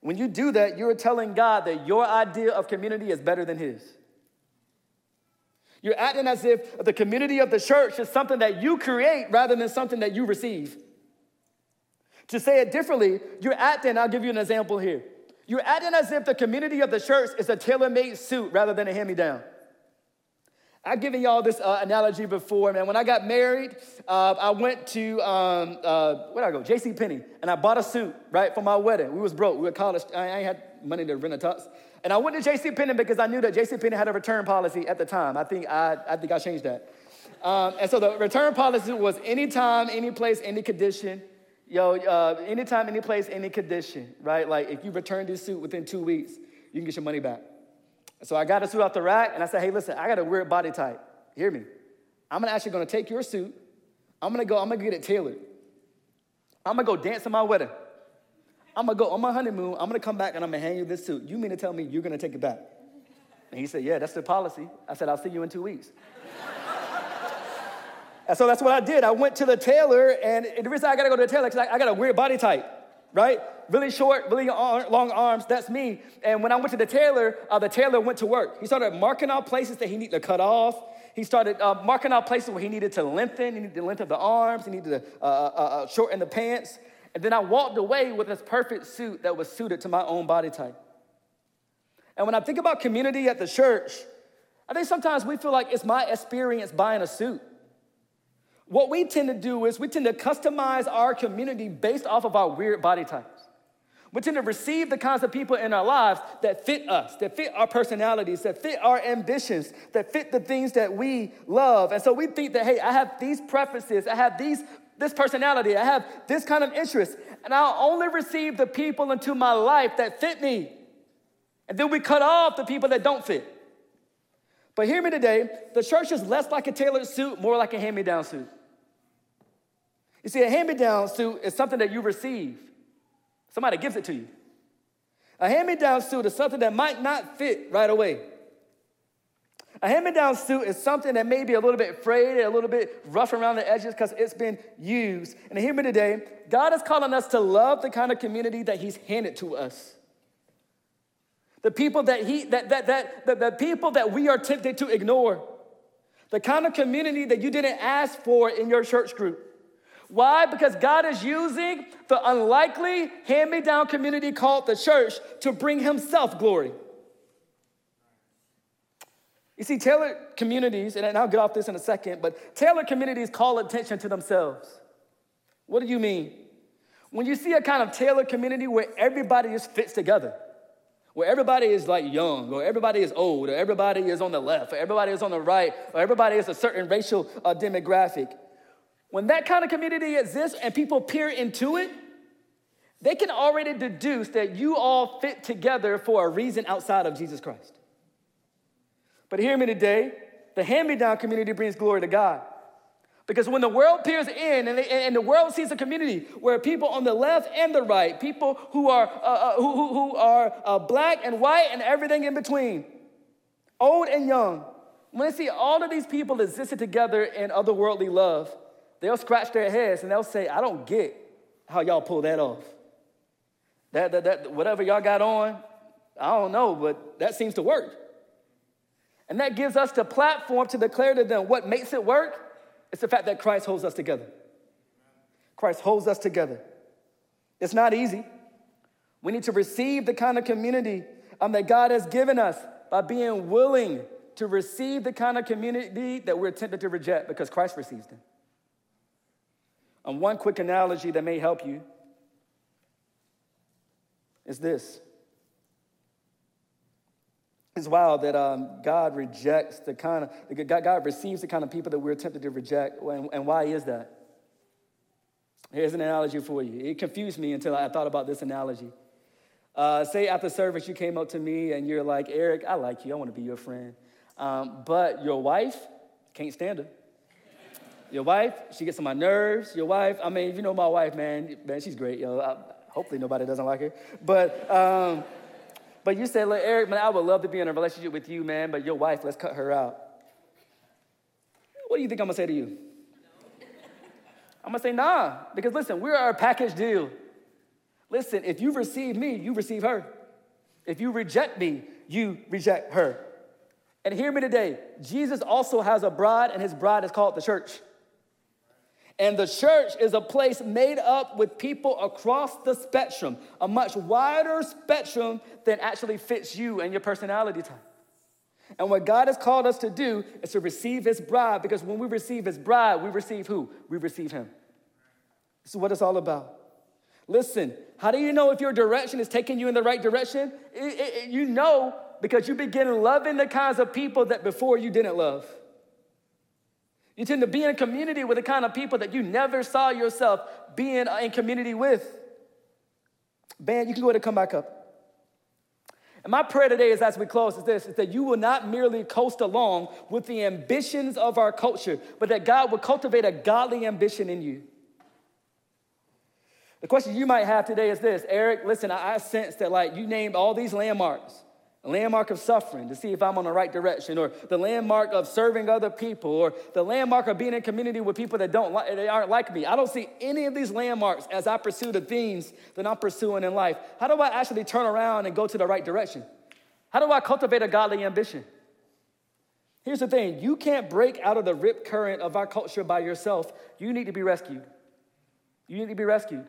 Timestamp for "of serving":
365.12-365.68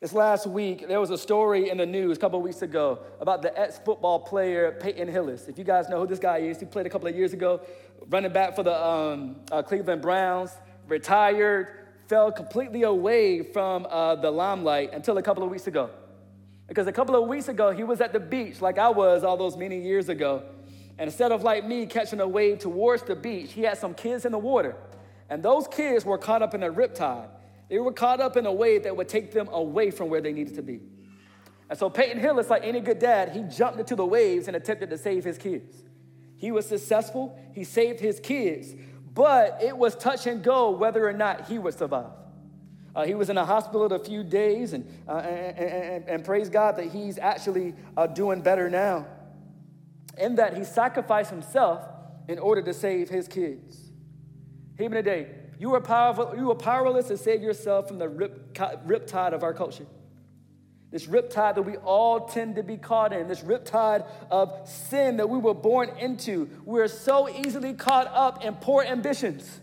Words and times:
This 0.00 0.12
last 0.12 0.46
week, 0.46 0.86
there 0.86 1.00
was 1.00 1.10
a 1.10 1.18
story 1.18 1.70
in 1.70 1.78
the 1.78 1.86
news 1.86 2.18
a 2.18 2.20
couple 2.20 2.40
weeks 2.40 2.62
ago 2.62 3.00
about 3.20 3.42
the 3.42 3.58
ex 3.58 3.80
football 3.84 4.20
player 4.20 4.78
Peyton 4.80 5.08
Hillis. 5.08 5.48
If 5.48 5.58
you 5.58 5.64
guys 5.64 5.88
know 5.88 5.98
who 5.98 6.06
this 6.06 6.20
guy 6.20 6.38
is, 6.38 6.60
he 6.60 6.66
played 6.66 6.86
a 6.86 6.88
couple 6.88 7.08
of 7.08 7.16
years 7.16 7.32
ago, 7.32 7.62
running 8.08 8.32
back 8.32 8.54
for 8.54 8.62
the 8.62 8.80
um, 8.80 9.40
uh, 9.50 9.60
Cleveland 9.60 10.00
Browns, 10.00 10.52
retired, 10.86 11.88
fell 12.06 12.30
completely 12.30 12.84
away 12.84 13.42
from 13.42 13.88
uh, 13.90 14.14
the 14.14 14.30
limelight 14.30 14.92
until 14.92 15.18
a 15.18 15.22
couple 15.22 15.42
of 15.42 15.50
weeks 15.50 15.66
ago. 15.66 15.90
Because 16.68 16.86
a 16.86 16.92
couple 16.92 17.20
of 17.20 17.28
weeks 17.28 17.48
ago, 17.48 17.72
he 17.72 17.82
was 17.82 18.00
at 18.00 18.12
the 18.12 18.20
beach 18.20 18.60
like 18.60 18.78
I 18.78 18.90
was 18.90 19.24
all 19.24 19.36
those 19.36 19.56
many 19.56 19.82
years 19.82 20.08
ago. 20.08 20.44
And 20.96 21.08
instead 21.08 21.32
of 21.32 21.42
like 21.42 21.66
me 21.66 21.86
catching 21.86 22.20
a 22.20 22.28
wave 22.28 22.60
towards 22.60 23.02
the 23.02 23.16
beach, 23.16 23.52
he 23.52 23.62
had 23.62 23.78
some 23.78 23.94
kids 23.94 24.24
in 24.24 24.30
the 24.30 24.38
water. 24.38 24.76
And 25.28 25.42
those 25.42 25.66
kids 25.66 26.04
were 26.04 26.18
caught 26.18 26.40
up 26.40 26.54
in 26.54 26.62
a 26.62 26.72
riptide. 26.72 27.30
They 27.68 27.78
were 27.78 27.92
caught 27.92 28.20
up 28.20 28.36
in 28.36 28.46
a 28.46 28.52
wave 28.52 28.84
that 28.84 28.96
would 28.96 29.08
take 29.08 29.32
them 29.32 29.48
away 29.48 29.90
from 29.90 30.08
where 30.08 30.20
they 30.20 30.32
needed 30.32 30.54
to 30.54 30.62
be. 30.62 30.80
And 31.68 31.78
so 31.78 31.90
Peyton 31.90 32.18
Hillis, 32.18 32.48
like 32.48 32.64
any 32.64 32.80
good 32.80 32.98
dad, 32.98 33.32
he 33.32 33.42
jumped 33.42 33.78
into 33.78 33.94
the 33.94 34.06
waves 34.06 34.48
and 34.48 34.56
attempted 34.56 34.88
to 34.90 34.98
save 34.98 35.24
his 35.24 35.36
kids. 35.36 35.76
He 36.36 36.50
was 36.50 36.66
successful, 36.66 37.38
he 37.52 37.64
saved 37.64 38.00
his 38.00 38.20
kids, 38.20 38.74
but 39.12 39.58
it 39.62 39.76
was 39.76 39.96
touch 39.96 40.26
and 40.26 40.42
go 40.42 40.70
whether 40.70 41.06
or 41.06 41.12
not 41.12 41.48
he 41.48 41.58
would 41.58 41.74
survive. 41.74 42.12
Uh, 42.94 43.04
he 43.04 43.14
was 43.14 43.28
in 43.28 43.36
a 43.36 43.44
hospital 43.44 43.92
a 43.92 43.98
few 43.98 44.24
days, 44.24 44.72
and, 44.72 44.88
uh, 45.06 45.18
and, 45.18 45.58
and, 45.58 46.08
and, 46.08 46.24
praise 46.24 46.48
God 46.48 46.76
that 46.76 46.86
he's 46.86 47.18
actually 47.18 47.74
uh, 47.96 48.06
doing 48.06 48.40
better 48.40 48.70
now. 48.70 49.06
In 50.16 50.36
that 50.36 50.56
he 50.56 50.64
sacrificed 50.64 51.30
himself 51.30 51.86
in 52.28 52.38
order 52.38 52.62
to 52.62 52.74
save 52.74 53.08
his 53.08 53.28
kids. 53.28 53.90
Even 54.80 54.92
today, 54.92 55.28
you 55.58 55.74
are, 55.74 55.80
powerful, 55.80 56.34
you 56.36 56.50
are 56.50 56.54
powerless 56.54 57.08
to 57.08 57.16
save 57.16 57.42
yourself 57.42 57.88
from 57.88 57.98
the 57.98 58.08
rip, 58.08 58.54
riptide 58.54 59.32
of 59.32 59.42
our 59.42 59.52
culture. 59.52 59.86
This 60.90 61.06
riptide 61.06 61.56
that 61.56 61.62
we 61.62 61.76
all 61.76 62.28
tend 62.28 62.56
to 62.56 62.62
be 62.62 62.76
caught 62.76 63.12
in, 63.12 63.28
this 63.28 63.40
riptide 63.40 64.06
of 64.30 64.66
sin 64.68 65.18
that 65.18 65.28
we 65.28 65.38
were 65.38 65.54
born 65.54 65.90
into. 65.98 66.48
We're 66.64 66.88
so 66.88 67.28
easily 67.28 67.74
caught 67.74 68.06
up 68.06 68.44
in 68.44 68.54
poor 68.54 68.84
ambitions. 68.84 69.60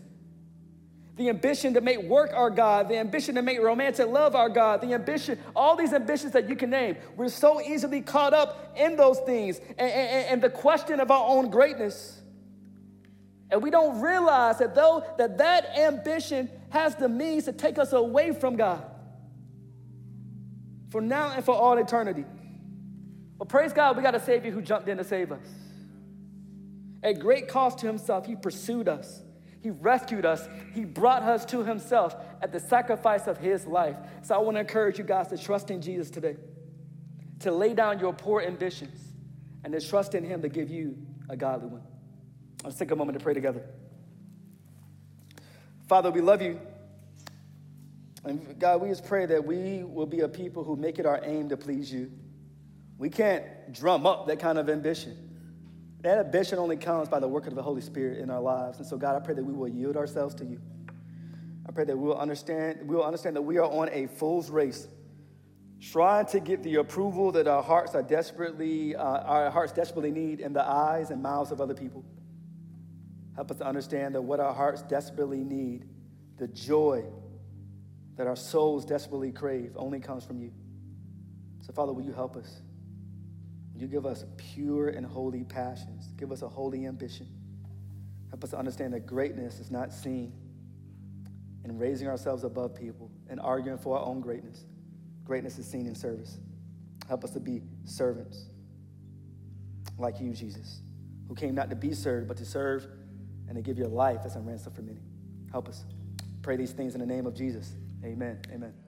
The 1.16 1.30
ambition 1.30 1.74
to 1.74 1.80
make 1.80 2.02
work 2.02 2.30
our 2.34 2.50
God, 2.50 2.88
the 2.88 2.98
ambition 2.98 3.36
to 3.36 3.42
make 3.42 3.58
romantic 3.60 4.06
love 4.06 4.36
our 4.36 4.50
God, 4.50 4.82
the 4.82 4.92
ambition, 4.92 5.38
all 5.56 5.74
these 5.74 5.94
ambitions 5.94 6.32
that 6.32 6.48
you 6.48 6.54
can 6.54 6.68
name. 6.70 6.96
We're 7.16 7.30
so 7.30 7.60
easily 7.60 8.02
caught 8.02 8.34
up 8.34 8.74
in 8.76 8.96
those 8.96 9.18
things 9.20 9.58
and, 9.78 9.90
and, 9.90 10.26
and 10.28 10.42
the 10.42 10.50
question 10.50 11.00
of 11.00 11.10
our 11.10 11.26
own 11.26 11.48
greatness. 11.50 12.15
And 13.50 13.62
we 13.62 13.70
don't 13.70 14.00
realize 14.00 14.58
that 14.58 14.74
though 14.74 15.04
that 15.18 15.38
that 15.38 15.76
ambition 15.78 16.50
has 16.70 16.94
the 16.96 17.08
means 17.08 17.44
to 17.44 17.52
take 17.52 17.78
us 17.78 17.92
away 17.92 18.32
from 18.32 18.56
God 18.56 18.84
for 20.90 21.00
now 21.00 21.32
and 21.32 21.44
for 21.44 21.54
all 21.54 21.78
eternity. 21.78 22.24
But 23.38 23.48
praise 23.48 23.72
God, 23.72 23.96
we 23.96 24.02
got 24.02 24.14
a 24.14 24.20
Savior 24.20 24.50
who 24.50 24.62
jumped 24.62 24.88
in 24.88 24.98
to 24.98 25.04
save 25.04 25.30
us. 25.30 25.46
At 27.02 27.18
great 27.20 27.48
cost 27.48 27.78
to 27.80 27.86
himself, 27.86 28.26
he 28.26 28.34
pursued 28.34 28.88
us. 28.88 29.22
He 29.62 29.70
rescued 29.70 30.24
us. 30.24 30.48
He 30.74 30.84
brought 30.84 31.22
us 31.22 31.44
to 31.46 31.64
himself 31.64 32.16
at 32.40 32.52
the 32.52 32.60
sacrifice 32.60 33.26
of 33.26 33.36
his 33.38 33.66
life. 33.66 33.96
So 34.22 34.34
I 34.34 34.38
want 34.38 34.56
to 34.56 34.60
encourage 34.60 34.98
you 34.98 35.04
guys 35.04 35.28
to 35.28 35.38
trust 35.38 35.70
in 35.70 35.82
Jesus 35.82 36.08
today, 36.08 36.36
to 37.40 37.52
lay 37.52 37.74
down 37.74 37.98
your 37.98 38.12
poor 38.12 38.40
ambitions, 38.40 38.98
and 39.64 39.72
to 39.72 39.80
trust 39.80 40.14
in 40.14 40.24
him 40.24 40.42
to 40.42 40.48
give 40.48 40.70
you 40.70 40.96
a 41.28 41.36
godly 41.36 41.68
one. 41.68 41.82
Let's 42.64 42.76
take 42.76 42.90
a 42.90 42.96
moment 42.96 43.18
to 43.18 43.22
pray 43.22 43.34
together. 43.34 43.62
Father, 45.88 46.10
we 46.10 46.20
love 46.20 46.42
you. 46.42 46.60
And 48.24 48.58
God, 48.58 48.80
we 48.80 48.88
just 48.88 49.06
pray 49.06 49.24
that 49.26 49.44
we 49.44 49.84
will 49.84 50.06
be 50.06 50.20
a 50.20 50.28
people 50.28 50.64
who 50.64 50.74
make 50.74 50.98
it 50.98 51.06
our 51.06 51.20
aim 51.22 51.48
to 51.50 51.56
please 51.56 51.92
you. 51.92 52.10
We 52.98 53.08
can't 53.08 53.44
drum 53.72 54.04
up 54.06 54.26
that 54.26 54.40
kind 54.40 54.58
of 54.58 54.68
ambition. 54.68 55.26
That 56.00 56.18
ambition 56.18 56.58
only 56.58 56.76
comes 56.76 57.08
by 57.08 57.20
the 57.20 57.28
work 57.28 57.46
of 57.46 57.54
the 57.54 57.62
Holy 57.62 57.80
Spirit 57.80 58.18
in 58.18 58.30
our 58.30 58.40
lives. 58.40 58.78
And 58.78 58.86
so, 58.86 58.96
God, 58.96 59.16
I 59.16 59.24
pray 59.24 59.34
that 59.34 59.44
we 59.44 59.52
will 59.52 59.68
yield 59.68 59.96
ourselves 59.96 60.34
to 60.36 60.44
you. 60.44 60.60
I 61.68 61.72
pray 61.72 61.84
that 61.84 61.96
we 61.96 62.08
will 62.08 62.18
understand, 62.18 62.88
we 62.88 62.96
will 62.96 63.04
understand 63.04 63.36
that 63.36 63.42
we 63.42 63.58
are 63.58 63.70
on 63.70 63.88
a 63.90 64.06
fool's 64.06 64.50
race, 64.50 64.88
trying 65.80 66.26
to 66.26 66.40
get 66.40 66.62
the 66.62 66.76
approval 66.76 67.32
that 67.32 67.46
our 67.46 67.62
hearts 67.62 67.94
are 67.94 68.02
desperately, 68.02 68.96
uh, 68.96 69.02
our 69.02 69.50
hearts 69.50 69.72
desperately 69.72 70.10
need 70.10 70.40
in 70.40 70.52
the 70.52 70.64
eyes 70.64 71.10
and 71.10 71.22
mouths 71.22 71.50
of 71.52 71.60
other 71.60 71.74
people. 71.74 72.04
Help 73.36 73.50
us 73.50 73.58
to 73.58 73.66
understand 73.66 74.14
that 74.14 74.22
what 74.22 74.40
our 74.40 74.54
hearts 74.54 74.82
desperately 74.82 75.44
need, 75.44 75.84
the 76.38 76.48
joy 76.48 77.04
that 78.16 78.26
our 78.26 78.36
souls 78.36 78.84
desperately 78.84 79.30
crave, 79.30 79.72
only 79.76 80.00
comes 80.00 80.24
from 80.24 80.40
you. 80.40 80.50
So, 81.60 81.72
Father, 81.74 81.92
will 81.92 82.02
you 82.02 82.12
help 82.12 82.34
us? 82.36 82.62
Will 83.74 83.82
you 83.82 83.88
give 83.88 84.06
us 84.06 84.24
pure 84.38 84.88
and 84.88 85.04
holy 85.04 85.44
passions? 85.44 86.08
Give 86.16 86.32
us 86.32 86.40
a 86.40 86.48
holy 86.48 86.86
ambition. 86.86 87.28
Help 88.30 88.42
us 88.42 88.50
to 88.50 88.58
understand 88.58 88.94
that 88.94 89.06
greatness 89.06 89.60
is 89.60 89.70
not 89.70 89.92
seen 89.92 90.32
in 91.64 91.76
raising 91.78 92.08
ourselves 92.08 92.42
above 92.42 92.74
people 92.74 93.10
and 93.28 93.38
arguing 93.38 93.76
for 93.76 93.98
our 93.98 94.06
own 94.06 94.20
greatness. 94.20 94.64
Greatness 95.24 95.58
is 95.58 95.68
seen 95.68 95.86
in 95.86 95.94
service. 95.94 96.38
Help 97.06 97.22
us 97.22 97.32
to 97.32 97.40
be 97.40 97.60
servants 97.84 98.46
like 99.98 100.20
you, 100.20 100.32
Jesus, 100.32 100.80
who 101.28 101.34
came 101.34 101.54
not 101.54 101.68
to 101.68 101.76
be 101.76 101.92
served, 101.92 102.28
but 102.28 102.36
to 102.38 102.44
serve 102.44 102.86
and 103.48 103.56
to 103.56 103.62
give 103.62 103.78
your 103.78 103.88
life 103.88 104.20
as 104.24 104.36
a 104.36 104.40
ransom 104.40 104.72
for 104.72 104.82
many. 104.82 105.00
Help 105.50 105.68
us. 105.68 105.84
Pray 106.42 106.56
these 106.56 106.72
things 106.72 106.94
in 106.94 107.00
the 107.00 107.06
name 107.06 107.26
of 107.26 107.34
Jesus. 107.34 107.72
Amen. 108.04 108.40
Amen. 108.52 108.85